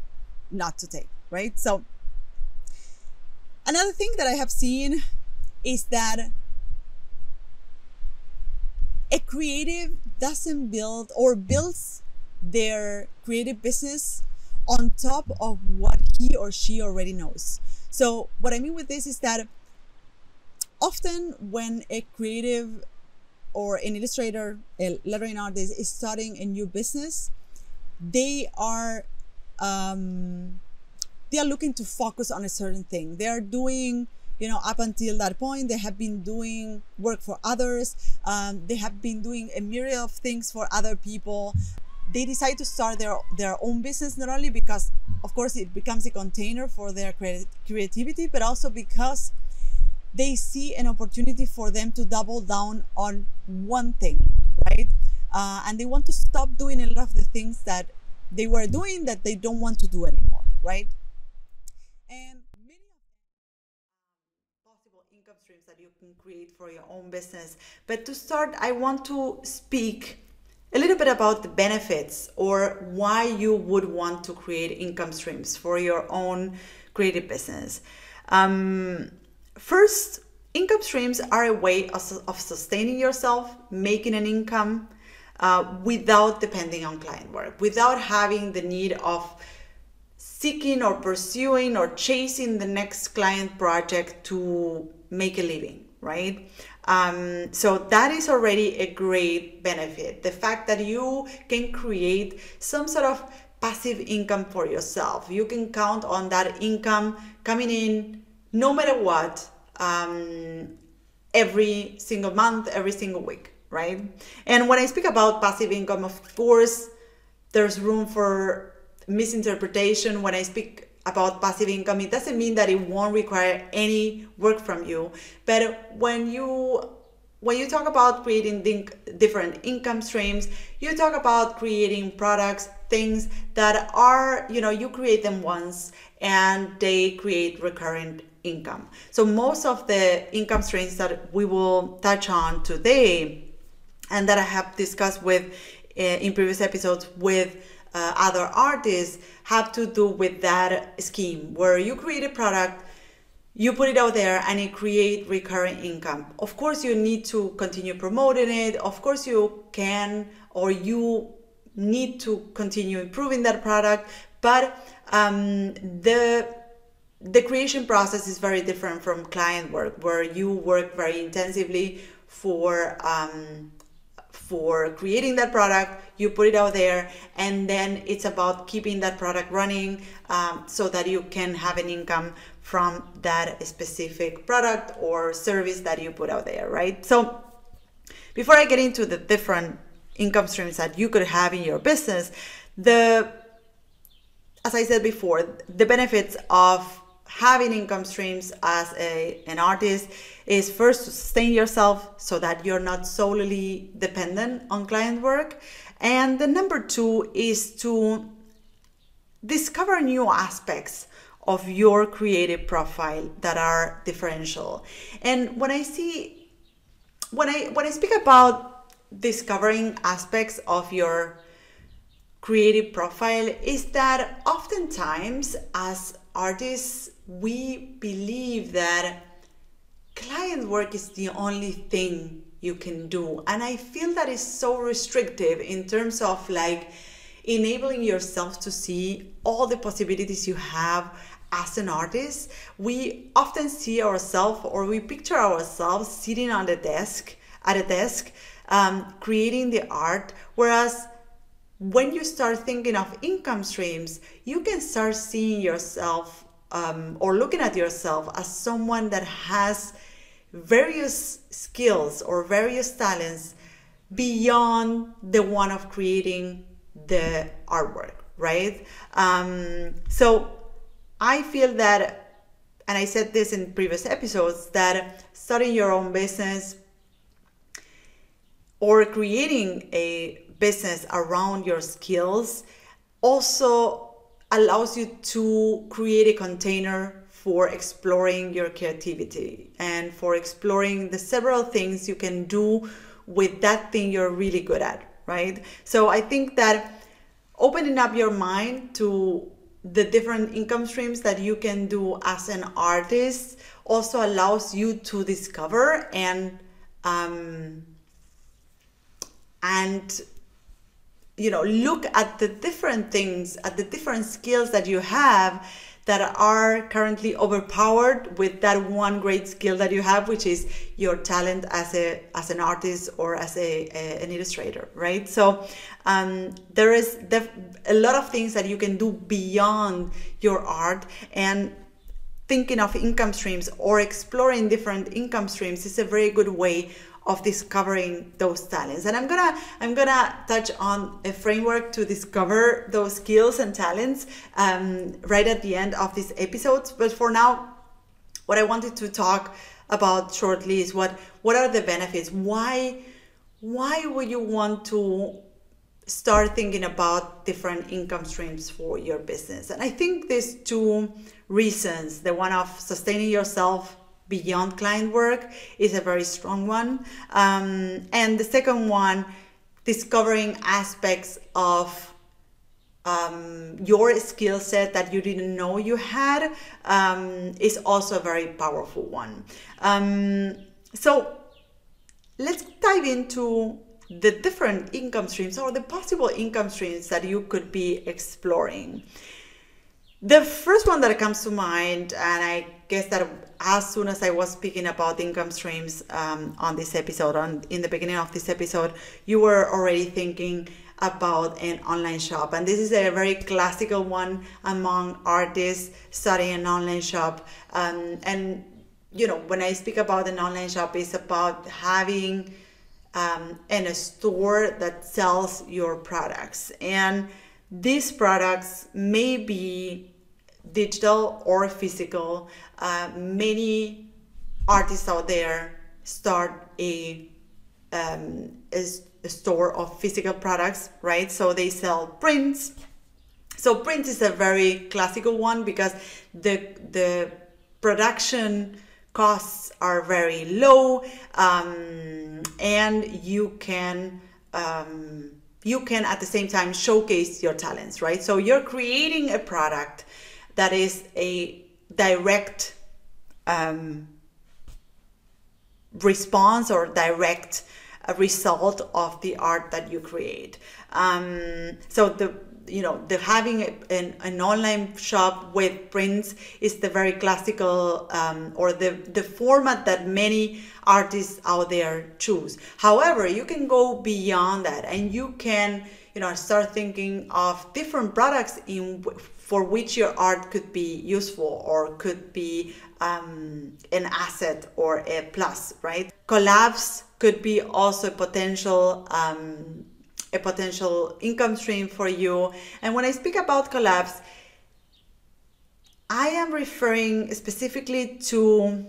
not 0.51 0.77
to 0.79 0.87
take 0.87 1.09
right 1.31 1.59
so 1.59 1.83
another 3.67 3.93
thing 3.93 4.13
that 4.17 4.27
i 4.27 4.33
have 4.33 4.51
seen 4.51 5.03
is 5.65 5.85
that 5.85 6.31
a 9.13 9.19
creative 9.21 9.93
doesn't 10.19 10.69
build 10.69 11.13
or 11.17 11.37
builds 11.37 12.03
their 12.43 13.07
creative 13.25 13.63
business 13.63 14.23
on 14.67 14.91
top 14.97 15.31
of 15.41 15.59
what 15.79 16.01
he 16.19 16.35
or 16.35 16.51
she 16.51 16.81
already 16.81 17.13
knows. 17.13 17.61
So, 17.91 18.29
what 18.41 18.53
I 18.53 18.59
mean 18.59 18.75
with 18.75 18.89
this 18.89 19.07
is 19.07 19.21
that 19.21 19.47
often 20.81 21.35
when 21.39 21.85
a 21.91 22.03
creative 22.17 22.85
or 23.53 23.77
an 23.77 23.95
illustrator, 23.97 24.59
a 24.81 24.99
lettering 25.05 25.39
artist 25.39 25.79
is 25.79 25.89
starting 25.89 26.37
a 26.39 26.45
new 26.45 26.67
business, 26.67 27.31
they 28.01 28.49
are 28.59 29.05
um, 29.61 30.61
they 31.35 31.41
are 31.41 31.45
looking 31.45 31.75
to 31.75 31.85
focus 31.85 32.31
on 32.31 32.45
a 32.45 32.49
certain 32.49 32.85
thing. 32.85 33.17
They 33.17 33.27
are 33.27 33.41
doing, 33.41 34.07
you 34.39 34.47
know, 34.47 34.61
up 34.65 34.79
until 34.79 35.19
that 35.19 35.37
point, 35.37 35.69
they 35.69 35.79
have 35.79 35.99
been 35.99 36.23
doing 36.23 36.81
work 36.97 37.21
for 37.21 37.41
others. 37.43 37.97
Um, 38.25 38.63
they 38.69 38.77
have 38.77 39.03
been 39.03 39.21
doing 39.21 39.51
a 39.57 39.61
myriad 39.61 39.99
of 39.99 40.13
things 40.13 40.53
for 40.53 40.69
other 40.71 40.95
people. 40.95 41.53
They 42.13 42.25
decide 42.25 42.57
to 42.59 42.65
start 42.65 43.01
their 43.01 43.17
their 43.37 43.57
own 43.61 43.83
business 43.83 44.17
not 44.17 44.29
only 44.29 44.49
because, 44.49 44.93
of 45.25 45.35
course, 45.35 45.57
it 45.57 45.75
becomes 45.75 46.07
a 46.07 46.13
container 46.13 46.69
for 46.69 46.93
their 46.93 47.13
creativity, 47.67 48.29
but 48.29 48.41
also 48.41 48.71
because 48.71 49.33
they 50.15 50.37
see 50.37 50.77
an 50.77 50.87
opportunity 50.87 51.47
for 51.47 51.73
them 51.73 51.91
to 51.99 52.05
double 52.05 52.43
down 52.43 52.85
on 52.97 53.27
one 53.47 53.95
thing, 53.95 54.23
right? 54.71 54.87
Uh, 55.33 55.65
and 55.67 55.81
they 55.81 55.85
want 55.85 56.07
to 56.07 56.13
stop 56.13 56.51
doing 56.57 56.81
a 56.81 56.87
lot 56.87 57.09
of 57.11 57.15
the 57.17 57.23
things 57.25 57.63
that 57.65 57.91
they 58.31 58.47
were 58.47 58.69
doing 58.69 59.05
that 59.07 59.25
they 59.25 59.35
don't 59.35 59.59
want 59.59 59.81
to 59.81 59.89
do 59.89 60.07
anymore, 60.07 60.45
right? 60.63 60.87
And 62.11 62.45
many 62.63 62.85
of 62.87 62.95
them 63.03 63.19
possible 64.63 65.03
that 65.67 65.81
you 65.81 65.89
can 65.99 66.09
create 66.23 66.53
for 66.53 66.71
your 66.71 66.85
own 66.91 67.09
business. 67.09 67.57
But 67.87 68.05
to 68.05 68.15
start, 68.15 68.55
I 68.61 68.73
want 68.73 69.03
to 69.07 69.41
speak 69.45 70.19
a 70.75 70.79
little 70.79 70.97
bit 70.97 71.09
about 71.09 71.43
the 71.43 71.49
benefits 71.49 72.29
or 72.37 72.87
why 72.91 73.25
you 73.25 73.55
would 73.55 73.87
want 73.87 74.25
to 74.25 74.35
create 74.35 74.73
income 74.73 75.11
streams 75.13 75.57
for 75.57 75.79
your 75.79 76.05
own 76.13 76.59
creative 76.93 77.29
business. 77.29 77.81
Um, 78.29 79.11
first, 79.57 80.21
income 80.53 80.83
streams 80.83 81.21
are 81.33 81.47
a 81.47 81.55
way 81.55 81.89
of, 81.89 82.03
of 82.29 82.39
sustaining 82.39 82.99
yourself, 82.99 83.57
making 83.71 84.13
an 84.15 84.27
income, 84.27 84.89
uh, 85.41 85.65
without 85.83 86.43
depending 86.43 86.85
on 86.85 87.01
client 87.01 87.33
work, 87.33 87.59
without 87.59 87.99
having 87.99 88.53
the 88.53 88.63
need 88.63 88.93
of 88.93 89.25
seeking 90.19 90.83
or 90.83 90.95
pursuing 90.95 91.75
or 91.75 91.89
chasing 91.95 92.59
the 92.59 92.67
next 92.67 93.09
client 93.09 93.57
project 93.57 94.25
to 94.25 94.93
make 95.11 95.39
a 95.39 95.43
living, 95.43 95.85
right? 96.01 96.51
Um, 96.85 97.53
so 97.53 97.79
that 97.79 98.11
is 98.11 98.29
already 98.29 98.77
a 98.79 98.93
great 98.93 99.63
benefit. 99.63 100.23
The 100.23 100.31
fact 100.31 100.67
that 100.69 100.85
you 100.85 101.29
can 101.49 101.73
create 101.73 102.41
some 102.59 102.87
sort 102.89 103.05
of 103.05 103.23
passive 103.61 104.01
income 104.01 104.45
for 104.45 104.67
yourself. 104.67 105.31
You 105.31 105.47
can 105.47 105.73
count 105.73 106.05
on 106.05 106.29
that 106.29 106.63
income 106.63 107.17
coming 107.45 107.71
in 107.71 108.23
no 108.53 108.75
matter 108.75 109.03
what 109.03 109.49
um, 109.81 110.77
every 111.33 111.95
single 111.99 112.35
month, 112.35 112.69
every 112.69 112.93
single 112.93 113.23
week 113.23 113.55
right? 113.75 114.01
And 114.47 114.69
when 114.69 114.79
I 114.79 114.87
speak 114.87 115.05
about 115.05 115.43
passive 115.43 115.73
income, 115.73 116.05
of 116.05 116.15
course, 116.37 116.89
there's 117.53 117.81
room 117.81 118.07
for 118.07 118.73
misinterpretation. 119.09 120.23
When 120.23 120.35
I 120.35 120.43
speak 120.43 120.89
about 121.07 121.41
passive 121.41 121.69
income, 121.69 122.01
it 122.01 122.11
doesn't 122.11 122.39
mean 122.39 122.55
that 122.55 122.69
it 122.69 122.81
won't 122.81 123.15
require 123.15 123.69
any 123.73 124.27
work 124.39 124.61
from 124.61 124.85
you. 124.85 125.13
But 125.47 125.93
when 125.97 126.31
you 126.31 126.91
when 127.41 127.59
you 127.59 127.69
talk 127.69 127.87
about 127.87 128.23
creating 128.23 128.89
different 129.19 129.61
income 129.65 130.01
streams, 130.01 130.49
you 130.81 130.97
talk 130.97 131.15
about 131.15 131.59
creating 131.59 132.13
products, 132.13 132.71
things 132.89 133.29
that 133.53 133.91
are, 133.93 134.47
you 134.49 134.63
know, 134.63 134.71
you 134.71 134.89
create 134.89 135.23
them 135.23 135.43
once 135.43 135.93
and 136.23 136.71
they 136.81 137.11
create 137.11 137.63
recurrent 137.63 138.23
income. 138.45 138.89
So 139.11 139.27
most 139.27 139.67
of 139.67 139.87
the 139.87 140.35
income 140.35 140.63
streams 140.63 140.97
that 140.97 141.35
we 141.35 141.45
will 141.45 141.99
touch 142.01 142.31
on 142.31 142.63
today 142.63 143.45
and 144.11 144.27
that 144.27 144.39
I 144.39 144.43
have 144.43 144.75
discussed 144.77 145.23
with 145.23 145.53
uh, 145.99 146.03
in 146.03 146.33
previous 146.33 146.63
episodes 146.63 147.09
with 147.19 147.57
uh, 147.95 148.13
other 148.17 148.51
artists 148.55 149.25
have 149.45 149.73
to 149.73 149.87
do 149.87 150.07
with 150.07 150.41
that 150.43 151.01
scheme 151.01 151.55
where 151.55 151.79
you 151.79 151.95
create 151.97 152.25
a 152.25 152.29
product 152.29 152.85
you 153.57 153.73
put 153.73 153.89
it 153.89 153.97
out 153.97 154.15
there 154.15 154.43
and 154.49 154.59
it 154.59 154.73
create 154.73 155.29
recurring 155.29 155.79
income. 155.79 156.27
Of 156.41 156.57
course 156.57 156.83
you 156.83 156.97
need 156.97 157.25
to 157.27 157.51
continue 157.51 157.95
promoting 157.95 158.51
it. 158.51 158.77
Of 158.77 159.01
course 159.01 159.27
you 159.27 159.65
can 159.71 160.29
or 160.51 160.73
you 160.73 161.33
need 161.77 162.21
to 162.21 162.49
continue 162.55 163.01
improving 163.01 163.45
that 163.45 163.63
product. 163.63 164.11
But 164.41 164.77
um, 165.13 165.75
the 165.75 166.49
the 167.21 167.43
creation 167.43 167.87
process 167.87 168.27
is 168.29 168.39
very 168.39 168.61
different 168.61 169.03
from 169.03 169.25
client 169.27 169.71
work 169.71 170.03
where 170.05 170.23
you 170.23 170.53
work 170.53 170.95
very 170.95 171.25
intensively 171.25 172.01
for 172.27 172.99
um, 173.07 173.73
for 174.49 174.91
creating 174.91 175.37
that 175.37 175.51
product 175.53 176.03
you 176.17 176.29
put 176.31 176.47
it 176.47 176.55
out 176.55 176.73
there 176.75 177.11
and 177.37 177.69
then 177.69 178.03
it's 178.07 178.25
about 178.25 178.67
keeping 178.67 179.01
that 179.01 179.19
product 179.19 179.51
running 179.51 180.01
um, 180.29 180.63
so 180.67 180.89
that 180.89 181.07
you 181.07 181.23
can 181.31 181.55
have 181.55 181.79
an 181.79 181.89
income 181.89 182.33
from 182.61 183.03
that 183.23 183.65
specific 183.67 184.47
product 184.47 184.93
or 185.01 185.33
service 185.33 185.81
that 185.81 186.01
you 186.01 186.11
put 186.11 186.31
out 186.31 186.45
there 186.45 186.69
right? 186.69 187.05
So 187.05 187.45
before 188.35 188.57
i 188.57 188.65
get 188.65 188.79
into 188.79 189.07
the 189.07 189.17
different 189.17 189.79
income 190.17 190.47
streams 190.47 190.77
that 190.77 190.99
you 190.99 191.09
could 191.09 191.27
have 191.27 191.55
in 191.55 191.63
your 191.63 191.79
business 191.79 192.31
the 192.77 193.33
as 194.65 194.75
i 194.75 194.83
said 194.85 195.03
before 195.03 195.57
the 195.69 195.87
benefits 195.87 196.37
of 196.51 197.01
having 197.35 197.73
income 197.73 198.05
streams 198.05 198.53
as 198.63 198.95
a, 198.97 199.41
an 199.49 199.59
artist 199.59 200.09
is 200.47 200.71
first 200.71 201.05
to 201.05 201.11
sustain 201.11 201.53
yourself 201.53 202.15
so 202.17 202.39
that 202.39 202.65
you're 202.65 202.79
not 202.79 203.05
solely 203.07 203.91
dependent 203.99 204.63
on 204.71 204.87
client 204.87 205.21
work. 205.21 205.61
And 206.01 206.39
the 206.39 206.47
number 206.47 206.79
two 206.79 207.31
is 207.35 207.75
to 207.83 208.31
discover 209.45 210.01
new 210.01 210.31
aspects 210.31 211.09
of 211.47 211.69
your 211.69 212.07
creative 212.07 212.69
profile 212.69 213.29
that 213.41 213.59
are 213.59 214.01
differential. 214.05 214.85
And 215.23 215.61
when 215.61 215.73
I 215.73 215.83
see 215.83 216.51
when 217.33 217.49
I 217.49 217.71
when 217.73 217.85
I 217.85 217.91
speak 217.91 218.13
about 218.15 218.93
discovering 219.19 219.99
aspects 220.05 220.61
of 220.69 220.93
your 220.93 221.41
creative 222.41 222.93
profile 222.93 223.49
is 223.63 223.87
that 223.87 224.41
oftentimes 224.47 225.57
as 225.75 226.19
artists 226.35 227.11
we 227.27 227.97
believe 228.01 228.73
that 228.73 229.21
client 230.15 230.69
work 230.69 230.95
is 230.95 231.11
the 231.11 231.29
only 231.31 231.73
thing 231.73 232.43
you 232.61 232.75
can 232.75 233.09
do. 233.09 233.43
And 233.47 233.63
I 233.63 233.77
feel 233.77 234.15
that 234.15 234.29
is 234.29 234.41
so 234.41 234.79
restrictive 234.79 235.61
in 235.61 235.87
terms 235.87 236.23
of 236.23 236.49
like 236.49 236.91
enabling 237.45 238.03
yourself 238.03 238.59
to 238.61 238.71
see 238.71 239.35
all 239.45 239.67
the 239.67 239.77
possibilities 239.77 240.49
you 240.49 240.55
have 240.55 241.13
as 241.53 241.79
an 241.79 241.89
artist. 241.89 242.51
We 242.79 243.31
often 243.37 243.69
see 243.69 244.03
ourselves 244.03 244.61
or 244.65 244.87
we 244.87 245.01
picture 245.01 245.37
ourselves 245.37 246.09
sitting 246.09 246.51
on 246.51 246.67
the 246.67 246.77
desk, 246.77 247.37
at 247.65 247.77
a 247.77 247.83
desk, 247.83 248.33
um, 248.69 249.15
creating 249.21 249.71
the 249.71 249.87
art, 249.89 250.33
whereas 250.55 251.07
when 251.79 252.15
you 252.15 252.25
start 252.25 252.59
thinking 252.59 252.97
of 252.97 253.19
income 253.23 253.65
streams, 253.65 254.21
you 254.45 254.61
can 254.61 254.81
start 254.81 255.17
seeing 255.17 255.61
yourself 255.61 256.45
um, 256.71 257.17
or 257.21 257.37
looking 257.37 257.61
at 257.61 257.77
yourself 257.77 258.29
as 258.37 258.47
someone 258.47 259.11
that 259.11 259.25
has 259.25 259.93
various 260.53 261.41
skills 261.51 262.23
or 262.23 262.45
various 262.45 262.97
talents 262.97 263.55
beyond 264.15 265.13
the 265.23 265.43
one 265.43 265.71
of 265.71 265.89
creating 265.89 266.65
the 267.07 267.51
artwork, 267.67 268.15
right? 268.37 268.87
Um, 269.15 269.95
so 270.09 270.51
I 271.21 271.43
feel 271.43 271.75
that, 271.75 272.45
and 272.87 272.97
I 272.97 273.05
said 273.05 273.33
this 273.33 273.53
in 273.53 273.73
previous 273.73 274.07
episodes, 274.07 274.69
that 274.71 275.25
starting 275.33 275.75
your 275.75 275.91
own 275.91 276.13
business 276.13 276.77
or 278.79 279.05
creating 279.07 279.89
a 279.93 280.44
business 280.59 281.07
around 281.13 281.67
your 281.67 281.81
skills 281.81 282.65
also 283.21 284.15
allows 284.51 284.97
you 284.97 285.07
to 285.23 285.87
create 285.91 286.29
a 286.29 286.39
container 286.39 287.25
for 287.29 287.69
exploring 287.69 288.55
your 288.55 288.71
creativity 288.71 289.73
and 289.79 290.13
for 290.13 290.37
exploring 290.37 291.11
the 291.11 291.19
several 291.19 291.63
things 291.63 292.09
you 292.09 292.15
can 292.15 292.45
do 292.45 292.89
with 293.27 293.61
that 293.61 293.93
thing 293.93 294.13
you're 294.13 294.31
really 294.31 294.61
good 294.61 294.83
at, 294.83 295.05
right? 295.27 295.65
So 295.85 296.09
I 296.09 296.21
think 296.21 296.57
that 296.57 297.03
opening 297.59 297.99
up 297.99 298.15
your 298.15 298.31
mind 298.31 298.95
to 298.95 299.51
the 299.85 300.05
different 300.05 300.55
income 300.55 300.87
streams 300.87 301.21
that 301.21 301.39
you 301.39 301.57
can 301.57 301.87
do 301.87 302.19
as 302.25 302.49
an 302.49 302.65
artist 302.77 303.59
also 303.85 304.25
allows 304.25 304.75
you 304.75 304.95
to 304.95 305.25
discover 305.25 306.09
and 306.15 306.59
um, 307.05 307.85
and 309.63 310.23
you 311.37 311.51
know 311.51 311.63
look 311.63 312.07
at 312.15 312.39
the 312.39 312.49
different 312.49 313.11
things 313.11 313.57
at 313.65 313.77
the 313.77 313.85
different 313.85 314.25
skills 314.25 314.71
that 314.71 314.87
you 314.87 315.01
have 315.01 315.67
that 316.07 316.37
are 316.37 316.87
currently 316.89 317.35
overpowered 317.35 318.39
with 318.39 318.61
that 318.61 318.91
one 318.91 319.21
great 319.21 319.49
skill 319.49 319.77
that 319.77 319.91
you 319.91 320.03
have 320.03 320.29
which 320.29 320.47
is 320.47 320.67
your 320.97 321.17
talent 321.17 321.65
as 321.71 321.95
a 321.95 322.23
as 322.35 322.51
an 322.51 322.61
artist 322.61 323.11
or 323.17 323.37
as 323.37 323.57
a, 323.57 323.89
a 323.95 324.23
an 324.23 324.31
illustrator 324.31 324.89
right? 324.95 325.29
So 325.29 325.67
um, 326.07 326.55
there 326.73 326.93
is 326.93 327.15
def- 327.29 327.51
a 327.87 327.95
lot 327.95 328.15
of 328.15 328.29
things 328.29 328.53
that 328.55 328.69
you 328.69 328.77
can 328.77 328.97
do 328.97 329.13
beyond 329.13 330.13
your 330.41 330.61
art 330.61 331.07
and 331.33 331.75
thinking 332.47 332.79
of 332.79 332.95
income 332.95 333.33
streams 333.33 333.71
or 333.79 334.01
exploring 334.01 334.69
different 334.69 335.09
income 335.15 335.49
streams 335.49 335.87
is 335.87 335.99
a 335.99 336.05
very 336.05 336.31
good 336.31 336.49
way 336.49 336.91
of 337.27 337.43
discovering 337.43 338.33
those 338.39 338.67
talents. 338.69 339.07
And 339.07 339.17
i'm 339.17 339.27
gonna 339.27 339.59
i'm 339.81 339.95
gonna 339.95 340.37
touch 340.47 340.71
on 340.79 341.21
a 341.25 341.33
framework 341.33 341.93
to 341.93 342.05
discover 342.05 342.89
those 342.93 343.17
skills 343.17 343.59
and 343.59 343.75
talents 343.75 344.27
um, 344.57 345.15
right 345.23 345.47
at 345.47 345.63
the 345.63 345.75
end 345.75 345.95
of 345.95 346.15
this 346.15 346.33
episode. 346.37 346.93
But 346.99 347.13
for 347.13 347.31
now 347.31 347.75
what 348.47 348.59
i 348.59 348.63
wanted 348.63 348.95
to 348.97 349.09
talk 349.09 349.57
about 349.91 350.35
shortly 350.35 350.81
is 350.81 350.95
what 350.95 351.19
what 351.43 351.57
are 351.57 351.69
the 351.69 351.83
benefits? 351.83 352.31
Why 352.31 353.03
why 353.61 354.05
would 354.07 354.29
you 354.29 354.41
want 354.41 354.85
to 354.87 355.39
start 356.07 356.55
thinking 356.55 356.85
about 356.85 357.47
different 357.47 357.91
income 357.91 358.25
streams 358.27 358.69
for 358.69 358.99
your 358.99 359.19
business? 359.19 359.71
And 359.71 359.83
i 359.83 359.89
think 359.89 360.29
there's 360.29 360.57
two 360.57 361.13
reasons. 361.49 362.21
The 362.21 362.35
one 362.35 362.53
of 362.53 362.69
sustaining 362.79 363.31
yourself 363.31 363.97
beyond 364.29 364.77
client 364.77 365.13
work 365.13 365.51
is 365.79 365.95
a 365.95 366.01
very 366.01 366.25
strong 366.25 366.67
one. 366.67 367.05
Um, 367.31 368.03
and 368.13 368.39
the 368.39 368.45
second 368.45 368.89
one, 368.89 369.25
discovering 369.85 370.57
aspects 370.63 371.39
of 371.55 372.15
um, 373.05 373.77
your 373.85 374.19
skill 374.19 374.61
set 374.61 374.95
that 374.95 375.13
you 375.13 375.21
didn't 375.21 375.55
know 375.55 375.77
you 375.77 375.97
had 375.97 376.53
um, 376.87 377.53
is 377.61 377.77
also 377.85 378.19
a 378.19 378.23
very 378.23 378.47
powerful 378.47 379.03
one. 379.03 379.45
Um, 379.81 380.55
so 380.95 381.37
let's 382.39 382.63
dive 382.81 383.05
into 383.05 383.79
the 384.09 384.31
different 384.31 384.95
income 384.95 385.29
streams 385.29 385.59
or 385.59 385.71
the 385.73 385.81
possible 385.81 386.31
income 386.35 386.71
streams 386.71 387.09
that 387.09 387.25
you 387.25 387.43
could 387.43 387.71
be 387.73 388.07
exploring. 388.07 389.03
The 390.23 390.43
first 390.43 390.87
one 390.87 391.01
that 391.03 391.19
comes 391.19 391.43
to 391.45 391.51
mind, 391.51 392.15
and 392.15 392.45
I 392.45 392.67
guess 392.89 393.07
that 393.07 393.27
as 393.61 393.89
soon 393.91 394.09
as 394.09 394.23
I 394.23 394.31
was 394.31 394.51
speaking 394.51 394.87
about 394.87 395.21
income 395.21 395.51
streams 395.51 396.05
um, 396.11 396.55
on 396.59 396.77
this 396.77 396.95
episode, 396.95 397.37
on 397.37 397.63
in 397.71 397.83
the 397.83 397.89
beginning 397.89 398.17
of 398.17 398.33
this 398.33 398.49
episode, 398.49 398.93
you 399.27 399.41
were 399.41 399.71
already 399.71 400.05
thinking 400.05 400.69
about 400.99 401.61
an 401.63 401.81
online 401.81 402.19
shop, 402.19 402.53
and 402.53 402.67
this 402.67 402.79
is 402.79 402.93
a 402.93 403.11
very 403.11 403.35
classical 403.35 404.05
one 404.05 404.45
among 404.65 405.19
artists 405.25 405.97
starting 406.11 406.53
an 406.53 406.67
online 406.67 407.01
shop. 407.01 407.47
Um, 407.73 408.19
and 408.23 408.65
you 409.13 409.27
know, 409.27 409.39
when 409.47 409.63
I 409.63 409.73
speak 409.73 409.97
about 409.97 410.29
an 410.29 410.39
online 410.39 410.69
shop, 410.69 410.97
it's 410.97 411.15
about 411.15 411.67
having 411.69 412.53
um, 413.15 413.59
in 413.71 413.87
a 413.87 413.95
store 413.95 414.77
that 414.79 415.05
sells 415.05 415.67
your 415.69 415.97
products, 415.97 416.71
and 416.81 417.29
these 417.71 418.13
products 418.13 418.89
may 418.93 419.37
be 419.37 420.14
digital 420.75 421.43
or 421.47 421.69
physical. 421.69 422.49
Uh, 422.79 423.11
many 423.17 424.11
artists 424.69 425.09
out 425.09 425.27
there 425.27 425.81
start 426.05 426.69
a, 426.79 427.29
um, 427.93 428.53
a, 428.73 428.85
a 429.25 429.29
store 429.29 429.75
of 429.75 429.99
physical 429.99 430.35
products, 430.35 430.91
right? 431.01 431.33
So 431.33 431.55
they 431.55 431.71
sell 431.71 432.07
prints. 432.07 432.73
So 433.57 433.75
print 433.77 434.07
is 434.07 434.21
a 434.21 434.31
very 434.31 434.81
classical 434.91 435.39
one 435.39 435.65
because 435.65 435.95
the 436.35 436.57
the 436.91 437.31
production 437.81 438.77
costs 439.15 439.73
are 439.81 440.03
very 440.03 440.45
low 440.47 441.05
um, 441.35 442.43
and 442.59 443.07
you 443.25 443.57
can 443.61 444.21
um, 444.53 445.31
you 445.63 445.81
can 445.81 446.05
at 446.05 446.21
the 446.21 446.27
same 446.27 446.49
time 446.49 446.73
showcase 446.73 447.43
your 447.43 447.55
talents 447.55 448.03
right 448.03 448.23
so 448.23 448.37
you're 448.37 448.61
creating 448.61 449.31
a 449.31 449.39
product 449.39 450.05
that 450.55 450.73
is 450.73 451.05
a 451.17 451.65
direct 451.95 452.75
um, 453.47 454.09
response 456.01 456.71
or 456.71 456.87
direct 456.87 457.65
uh, 458.09 458.15
result 458.15 458.91
of 458.95 459.21
the 459.21 459.37
art 459.37 459.71
that 459.71 459.91
you 459.91 460.01
create. 460.01 460.59
Um, 460.93 461.79
so 461.89 462.09
the 462.09 462.35
you 462.67 462.83
know 462.83 463.05
the 463.09 463.19
having 463.19 463.63
an, 463.91 464.15
an 464.23 464.41
online 464.41 464.97
shop 464.97 465.55
with 465.55 465.91
prints 465.91 466.35
is 466.61 466.77
the 466.77 466.89
very 466.89 467.13
classical 467.13 468.09
um, 468.11 468.53
or 468.55 468.73
the 468.73 468.93
the 469.13 469.23
format 469.23 469.85
that 469.85 470.09
many 470.09 470.63
artists 470.87 471.41
out 471.45 471.69
there 471.69 472.11
choose 472.19 472.57
however 472.79 473.27
you 473.27 473.45
can 473.45 473.69
go 473.69 474.01
beyond 474.01 474.65
that 474.65 474.85
and 474.87 475.13
you 475.13 475.35
can 475.39 475.85
you 476.15 476.21
know 476.21 476.35
start 476.35 476.73
thinking 476.73 477.27
of 477.31 477.71
different 477.75 478.15
products 478.15 478.59
in 478.67 479.05
for 479.45 479.63
which 479.63 479.95
your 479.95 480.19
art 480.19 480.51
could 480.51 480.73
be 480.73 480.95
useful 480.95 481.63
or 481.67 481.97
could 481.97 482.33
be 482.33 482.75
um, 483.03 483.77
an 483.93 484.07
asset 484.07 484.67
or 484.77 485.05
a 485.07 485.29
plus, 485.35 485.75
right? 485.83 486.11
Collabs 486.27 487.03
could 487.19 487.43
be 487.43 487.61
also 487.61 488.09
a 488.09 488.11
potential 488.11 489.07
um, 489.11 489.85
a 490.33 490.39
potential 490.39 491.19
income 491.21 491.57
stream 491.57 491.87
for 491.89 492.09
you. 492.09 492.55
And 492.81 492.95
when 492.95 493.05
I 493.05 493.11
speak 493.11 493.37
about 493.37 493.71
collabs, 493.71 494.23
I 496.09 496.29
am 496.29 496.53
referring 496.53 497.33
specifically 497.35 498.17
to 498.31 498.87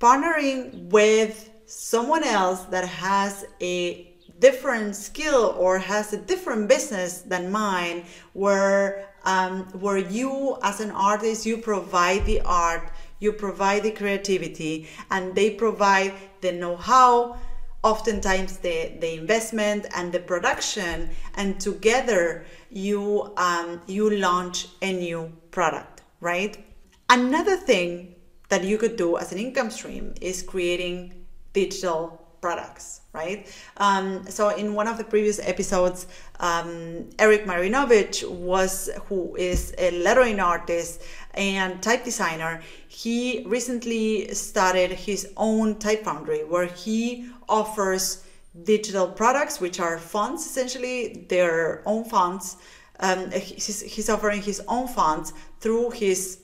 partnering 0.00 0.84
with 0.90 1.50
someone 1.66 2.22
else 2.22 2.60
that 2.66 2.86
has 2.86 3.44
a 3.60 4.08
different 4.38 4.94
skill 4.94 5.56
or 5.58 5.78
has 5.78 6.12
a 6.12 6.16
different 6.16 6.68
business 6.68 7.22
than 7.22 7.50
mine 7.50 8.04
where 8.32 9.07
um, 9.24 9.64
where 9.80 9.98
you 9.98 10.58
as 10.62 10.80
an 10.80 10.90
artist 10.90 11.46
you 11.46 11.58
provide 11.58 12.24
the 12.26 12.40
art 12.42 12.90
you 13.20 13.32
provide 13.32 13.82
the 13.82 13.90
creativity 13.90 14.88
and 15.10 15.34
they 15.34 15.50
provide 15.50 16.12
the 16.40 16.52
know-how 16.52 17.36
oftentimes 17.82 18.58
the, 18.58 18.92
the 19.00 19.14
investment 19.14 19.86
and 19.94 20.12
the 20.12 20.20
production 20.20 21.08
and 21.34 21.60
together 21.60 22.44
you 22.70 23.32
um, 23.36 23.80
you 23.86 24.10
launch 24.10 24.68
a 24.82 24.92
new 24.92 25.32
product 25.50 25.98
right? 26.20 26.64
Another 27.08 27.56
thing 27.56 28.14
that 28.48 28.64
you 28.64 28.78
could 28.78 28.96
do 28.96 29.16
as 29.16 29.32
an 29.32 29.38
income 29.38 29.70
stream 29.70 30.14
is 30.20 30.42
creating 30.42 31.26
digital 31.52 32.27
products, 32.40 33.00
right? 33.12 33.46
Um, 33.76 34.24
so 34.28 34.50
in 34.50 34.74
one 34.74 34.86
of 34.86 34.98
the 34.98 35.04
previous 35.04 35.38
episodes, 35.40 36.06
um, 36.40 37.10
Erik 37.18 37.44
Marinovich 37.44 38.28
was 38.28 38.90
who 39.06 39.34
is 39.36 39.74
a 39.78 39.90
lettering 40.02 40.40
artist 40.40 41.02
and 41.34 41.82
type 41.82 42.04
designer. 42.04 42.60
He 42.88 43.44
recently 43.46 44.32
started 44.34 44.90
his 44.90 45.32
own 45.36 45.78
type 45.78 46.04
foundry 46.04 46.44
where 46.44 46.66
he 46.66 47.30
offers 47.48 48.24
digital 48.64 49.08
products, 49.08 49.60
which 49.60 49.80
are 49.80 49.98
fonts 49.98 50.46
essentially, 50.46 51.26
their 51.28 51.82
own 51.86 52.04
fonts. 52.04 52.56
Um, 53.00 53.30
he's, 53.30 53.80
he's, 53.80 54.10
offering 54.10 54.42
his 54.42 54.60
own 54.66 54.88
fonts 54.88 55.32
through 55.60 55.90
his 55.90 56.40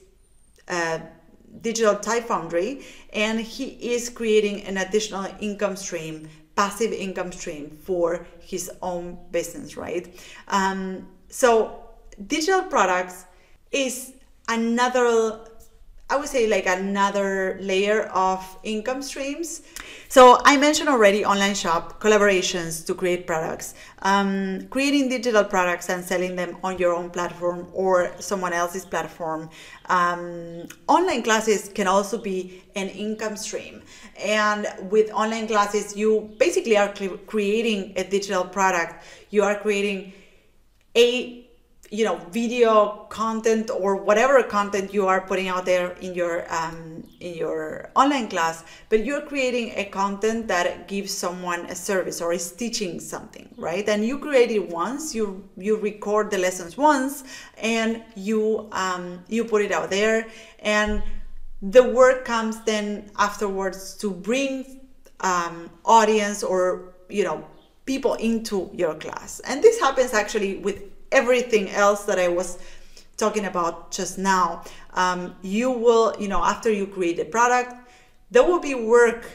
uh, 0.68 1.00
digital 1.60 1.96
type 1.96 2.24
foundry 2.24 2.82
and 3.12 3.40
he 3.40 3.64
is 3.94 4.10
creating 4.10 4.62
an 4.62 4.78
additional 4.78 5.26
income 5.40 5.76
stream 5.76 6.28
passive 6.56 6.92
income 6.92 7.32
stream 7.32 7.70
for 7.70 8.26
his 8.40 8.70
own 8.82 9.18
business 9.30 9.76
right? 9.76 10.14
Um, 10.48 11.08
so 11.28 11.84
digital 12.26 12.62
products 12.62 13.24
is 13.72 14.12
another 14.48 15.40
I 16.10 16.16
would 16.16 16.28
say 16.28 16.46
like 16.46 16.66
another 16.66 17.56
layer 17.60 18.02
of 18.02 18.58
income 18.62 19.02
streams. 19.02 19.62
So 20.08 20.38
I 20.44 20.58
mentioned 20.58 20.90
already 20.90 21.24
online 21.24 21.54
shop 21.54 21.98
collaborations 21.98 22.84
to 22.86 22.94
create 22.94 23.26
products, 23.26 23.74
um, 24.02 24.68
creating 24.68 25.08
digital 25.08 25.42
products 25.44 25.88
and 25.88 26.04
selling 26.04 26.36
them 26.36 26.58
on 26.62 26.76
your 26.78 26.94
own 26.94 27.08
platform 27.08 27.68
or 27.72 28.12
someone 28.20 28.52
else's 28.52 28.84
platform. 28.84 29.48
Um, 29.86 30.68
online 30.88 31.22
classes 31.22 31.70
can 31.74 31.86
also 31.86 32.18
be 32.18 32.62
an 32.76 32.88
income 32.90 33.36
stream, 33.36 33.82
and 34.22 34.66
with 34.90 35.10
online 35.10 35.46
classes, 35.46 35.96
you 35.96 36.34
basically 36.38 36.76
are 36.76 36.92
creating 37.26 37.94
a 37.96 38.04
digital 38.04 38.44
product. 38.44 39.04
You 39.30 39.42
are 39.42 39.54
creating 39.54 40.12
a 40.94 41.43
you 41.96 42.04
know 42.04 42.16
video 42.30 43.06
content 43.20 43.70
or 43.70 43.90
whatever 44.08 44.42
content 44.42 44.92
you 44.92 45.06
are 45.06 45.20
putting 45.30 45.48
out 45.48 45.64
there 45.64 45.88
in 46.06 46.12
your 46.20 46.34
um, 46.52 47.04
in 47.20 47.32
your 47.34 47.90
online 47.94 48.28
class 48.28 48.64
but 48.88 49.04
you're 49.06 49.24
creating 49.32 49.66
a 49.76 49.84
content 50.00 50.48
that 50.48 50.88
gives 50.88 51.12
someone 51.24 51.60
a 51.66 51.76
service 51.90 52.20
or 52.20 52.32
is 52.32 52.50
teaching 52.52 52.98
something 52.98 53.44
right? 53.56 53.88
And 53.88 54.04
you 54.04 54.18
create 54.18 54.50
it 54.50 54.68
once 54.68 55.14
you 55.14 55.48
you 55.56 55.76
record 55.76 56.30
the 56.30 56.38
lessons 56.38 56.76
once 56.76 57.24
and 57.58 58.02
you 58.14 58.68
um, 58.72 59.24
you 59.28 59.44
put 59.44 59.62
it 59.62 59.72
out 59.72 59.90
there. 59.90 60.26
And 60.60 61.02
the 61.62 61.82
work 61.82 62.24
comes 62.24 62.60
then 62.64 63.10
afterwards 63.18 63.94
to 63.98 64.10
bring 64.10 64.80
um, 65.20 65.70
audience 65.84 66.42
or 66.42 66.94
you 67.08 67.24
know 67.24 67.46
people 67.86 68.14
into 68.14 68.70
your 68.74 68.94
class. 68.94 69.40
And 69.40 69.62
this 69.62 69.78
happens 69.80 70.14
actually 70.14 70.58
with 70.58 70.82
everything 71.12 71.70
else 71.70 72.04
that 72.04 72.18
I 72.18 72.28
was 72.28 72.58
talking 73.16 73.44
about 73.44 73.90
just 73.90 74.18
now. 74.18 74.64
Um, 74.94 75.34
you 75.42 75.70
will, 75.70 76.16
you 76.18 76.28
know, 76.28 76.42
after 76.42 76.70
you 76.70 76.86
create 76.86 77.18
a 77.18 77.24
product, 77.24 77.74
there 78.30 78.42
will 78.42 78.60
be 78.60 78.74
work 78.74 79.26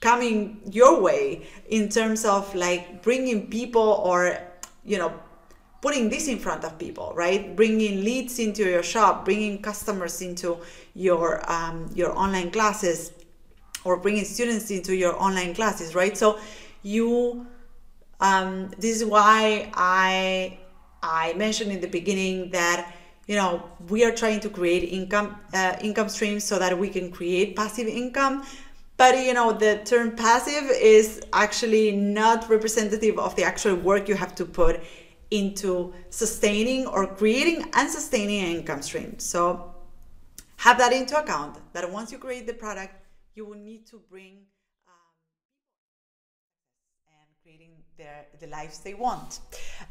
coming 0.00 0.60
your 0.70 1.00
way 1.00 1.46
in 1.68 1.88
terms 1.88 2.24
of 2.24 2.52
like 2.54 3.02
bringing 3.02 3.48
people 3.48 4.02
or, 4.04 4.38
you 4.84 4.98
know, 4.98 5.12
putting 5.80 6.08
this 6.10 6.28
in 6.28 6.38
front 6.38 6.64
of 6.64 6.78
people, 6.78 7.12
right? 7.14 7.56
Bringing 7.56 8.04
leads 8.04 8.38
into 8.38 8.64
your 8.64 8.82
shop, 8.82 9.24
bringing 9.24 9.62
customers 9.62 10.20
into 10.20 10.58
your 10.94 11.40
um, 11.50 11.90
your 11.94 12.16
online 12.16 12.50
classes, 12.50 13.12
or 13.84 13.96
bringing 13.96 14.24
students 14.24 14.70
into 14.70 14.94
your 14.94 15.20
online 15.20 15.54
classes, 15.54 15.94
right? 15.94 16.16
So 16.16 16.38
you, 16.82 17.46
um, 18.20 18.70
this 18.78 18.96
is 18.96 19.04
why 19.04 19.70
I 19.74 20.58
I 21.02 21.32
mentioned 21.34 21.72
in 21.72 21.80
the 21.80 21.88
beginning 21.88 22.50
that 22.50 22.94
you 23.26 23.36
know 23.36 23.68
we 23.88 24.04
are 24.04 24.12
trying 24.12 24.40
to 24.40 24.50
create 24.50 24.84
income 24.84 25.36
uh, 25.54 25.76
income 25.80 26.08
streams 26.08 26.44
so 26.44 26.58
that 26.58 26.78
we 26.78 26.88
can 26.88 27.10
create 27.10 27.56
passive 27.56 27.88
income. 27.88 28.44
But 28.96 29.24
you 29.24 29.34
know 29.34 29.52
the 29.52 29.82
term 29.84 30.16
passive 30.16 30.70
is 30.70 31.22
actually 31.32 31.92
not 31.92 32.48
representative 32.48 33.18
of 33.18 33.34
the 33.36 33.44
actual 33.44 33.74
work 33.76 34.08
you 34.08 34.14
have 34.14 34.34
to 34.36 34.44
put 34.44 34.80
into 35.30 35.94
sustaining 36.10 36.86
or 36.86 37.06
creating 37.06 37.70
and 37.74 37.88
sustaining 37.88 38.42
an 38.42 38.56
income 38.56 38.82
stream. 38.82 39.18
So 39.18 39.74
have 40.56 40.76
that 40.78 40.92
into 40.92 41.18
account 41.18 41.58
that 41.72 41.90
once 41.90 42.12
you 42.12 42.18
create 42.18 42.46
the 42.46 42.52
product 42.52 42.94
you 43.34 43.46
will 43.46 43.58
need 43.58 43.86
to 43.86 44.00
bring 44.10 44.42
creating 47.42 47.72
their 48.00 48.24
the 48.40 48.46
lives 48.46 48.78
they 48.78 48.94
want. 48.94 49.40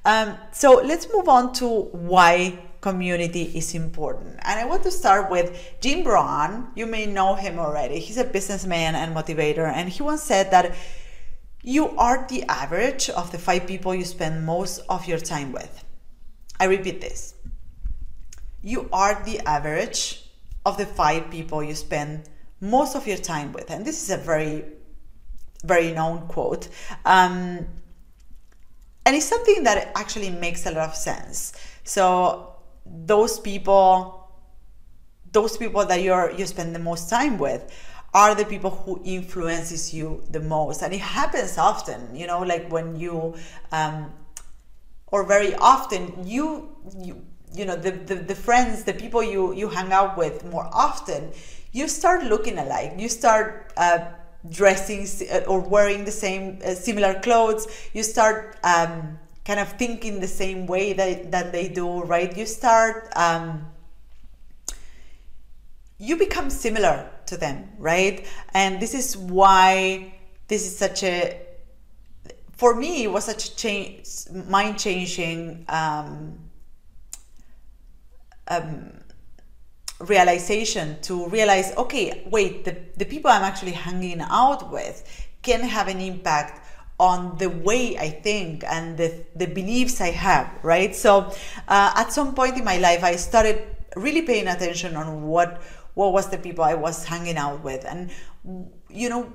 Um, 0.04 0.36
so 0.52 0.82
let's 0.84 1.08
move 1.14 1.30
on 1.30 1.54
to 1.54 1.68
why 1.92 2.58
community 2.82 3.44
is 3.54 3.76
important. 3.76 4.40
And 4.42 4.60
I 4.60 4.66
want 4.66 4.82
to 4.84 4.92
start 4.92 5.30
with 5.30 5.48
Jim 5.80 6.04
Rohn. 6.04 6.70
You 6.74 6.88
may 6.88 7.06
know 7.06 7.36
him 7.36 7.60
already. 7.60 8.00
He's 8.00 8.18
a 8.18 8.24
businessman 8.24 8.96
and 8.96 9.16
motivator, 9.16 9.72
and 9.72 9.90
he 9.90 10.02
once 10.02 10.24
said 10.24 10.50
that 10.50 10.76
you 11.62 11.90
are 11.98 12.26
the 12.28 12.44
average 12.46 13.12
of 13.12 13.32
the 13.32 13.38
five 13.38 13.68
people 13.68 13.94
you 13.94 14.06
spend 14.06 14.44
most 14.44 14.80
of 14.90 15.06
your 15.06 15.20
time 15.20 15.52
with. 15.52 15.84
I 16.60 16.66
repeat 16.66 17.02
this. 17.02 17.36
You 18.64 18.90
are 18.92 19.22
the 19.24 19.40
average 19.42 20.24
of 20.66 20.78
the 20.78 20.88
five 20.88 21.30
people 21.30 21.64
you 21.64 21.76
spend 21.76 22.28
most 22.60 22.96
of 22.96 23.06
your 23.06 23.18
time 23.18 23.54
with. 23.54 23.70
And 23.70 23.86
this 23.86 24.02
is 24.02 24.10
a 24.10 24.18
very 24.18 24.66
very 25.64 25.92
known 25.92 26.28
quote. 26.28 26.70
Um, 27.06 27.68
and 29.06 29.16
it's 29.16 29.26
something 29.26 29.64
that 29.64 29.92
actually 29.96 30.30
makes 30.30 30.66
a 30.66 30.72
lot 30.72 30.90
of 30.90 30.96
sense. 30.96 31.54
So 31.84 32.56
those 32.86 33.40
people, 33.40 34.32
those 35.32 35.58
people 35.58 35.86
that 35.86 36.02
you're 36.02 36.32
you 36.32 36.46
spend 36.46 36.76
the 36.76 36.80
most 36.80 37.10
time 37.10 37.38
with, 37.38 37.72
are 38.14 38.36
the 38.36 38.46
people 38.46 38.72
who 38.72 39.02
influences 39.06 39.94
you 39.94 40.24
the 40.30 40.40
most, 40.40 40.82
and 40.82 40.94
it 40.94 41.02
happens 41.02 41.58
often. 41.58 42.16
You 42.16 42.28
know, 42.28 42.42
like 42.42 42.72
when 42.72 42.96
you, 42.96 43.36
um, 43.72 44.12
or 45.08 45.24
very 45.26 45.56
often 45.56 46.14
you 46.26 46.76
you 46.98 47.26
you 47.54 47.66
know 47.66 47.76
the, 47.76 47.92
the 47.92 48.16
the 48.16 48.36
friends, 48.36 48.84
the 48.84 48.94
people 48.94 49.24
you 49.24 49.54
you 49.54 49.70
hang 49.70 49.92
out 49.92 50.18
with 50.18 50.46
more 50.46 50.70
often, 50.72 51.32
you 51.72 51.88
start 51.88 52.24
looking 52.24 52.58
alike. 52.58 52.94
You 52.98 53.10
start. 53.10 53.74
Uh, 53.78 54.00
dressing 54.48 55.06
uh, 55.32 55.40
or 55.48 55.60
wearing 55.60 56.06
the 56.06 56.12
same 56.12 56.60
uh, 56.64 56.74
similar 56.74 57.20
clothes 57.20 57.68
you 57.94 58.04
start 58.04 58.58
um, 58.64 59.20
kind 59.50 59.60
of 59.60 59.68
thinking 59.74 60.20
the 60.20 60.28
same 60.28 60.68
way 60.68 60.94
that, 60.94 61.32
that 61.32 61.52
they 61.52 61.68
do 61.68 62.04
right? 62.04 62.38
You 62.38 62.46
start 62.46 63.12
um, 63.16 63.66
you 65.98 66.18
become 66.18 66.52
similar 66.52 67.10
to 67.26 67.36
them 67.36 67.68
right? 67.80 68.28
And 68.54 68.80
this 68.80 68.94
is 68.94 69.18
why 69.18 70.14
this 70.48 70.66
is 70.66 70.78
such 70.78 71.04
a 71.04 71.42
for 72.58 72.76
me 72.76 73.04
it 73.04 73.12
was 73.12 73.26
such 73.26 73.50
a 73.50 73.56
change 73.56 74.08
mind 74.48 74.78
changing 74.78 75.66
um, 75.68 76.38
um, 78.48 78.99
realization 80.00 80.98
to 81.02 81.28
realize 81.28 81.74
okay 81.76 82.24
wait 82.32 82.64
the, 82.64 82.78
the 82.98 83.06
people 83.06 83.30
i'm 83.30 83.44
actually 83.44 83.72
hanging 83.72 84.22
out 84.22 84.72
with 84.72 85.04
can 85.42 85.62
have 85.62 85.88
an 85.88 86.00
impact 86.00 86.66
on 87.00 87.38
the 87.38 87.50
way 87.50 87.98
i 87.98 88.10
think 88.10 88.64
and 88.68 88.98
the, 88.98 89.26
the 89.36 89.46
beliefs 89.46 90.02
i 90.02 90.10
have 90.10 90.50
right? 90.64 90.96
So 90.96 91.34
uh, 91.68 91.94
at 91.96 92.12
some 92.12 92.34
point 92.34 92.58
in 92.58 92.64
my 92.64 92.78
life 92.78 93.04
i 93.04 93.16
started 93.16 93.76
really 93.96 94.22
paying 94.22 94.48
attention 94.48 94.96
on 94.96 95.24
what 95.24 95.62
what 95.96 96.14
was 96.14 96.30
the 96.30 96.38
people 96.38 96.64
i 96.64 96.76
was 96.76 97.04
hanging 97.06 97.38
out 97.38 97.64
with 97.64 97.86
and 97.86 98.10
you 98.90 99.10
know 99.10 99.34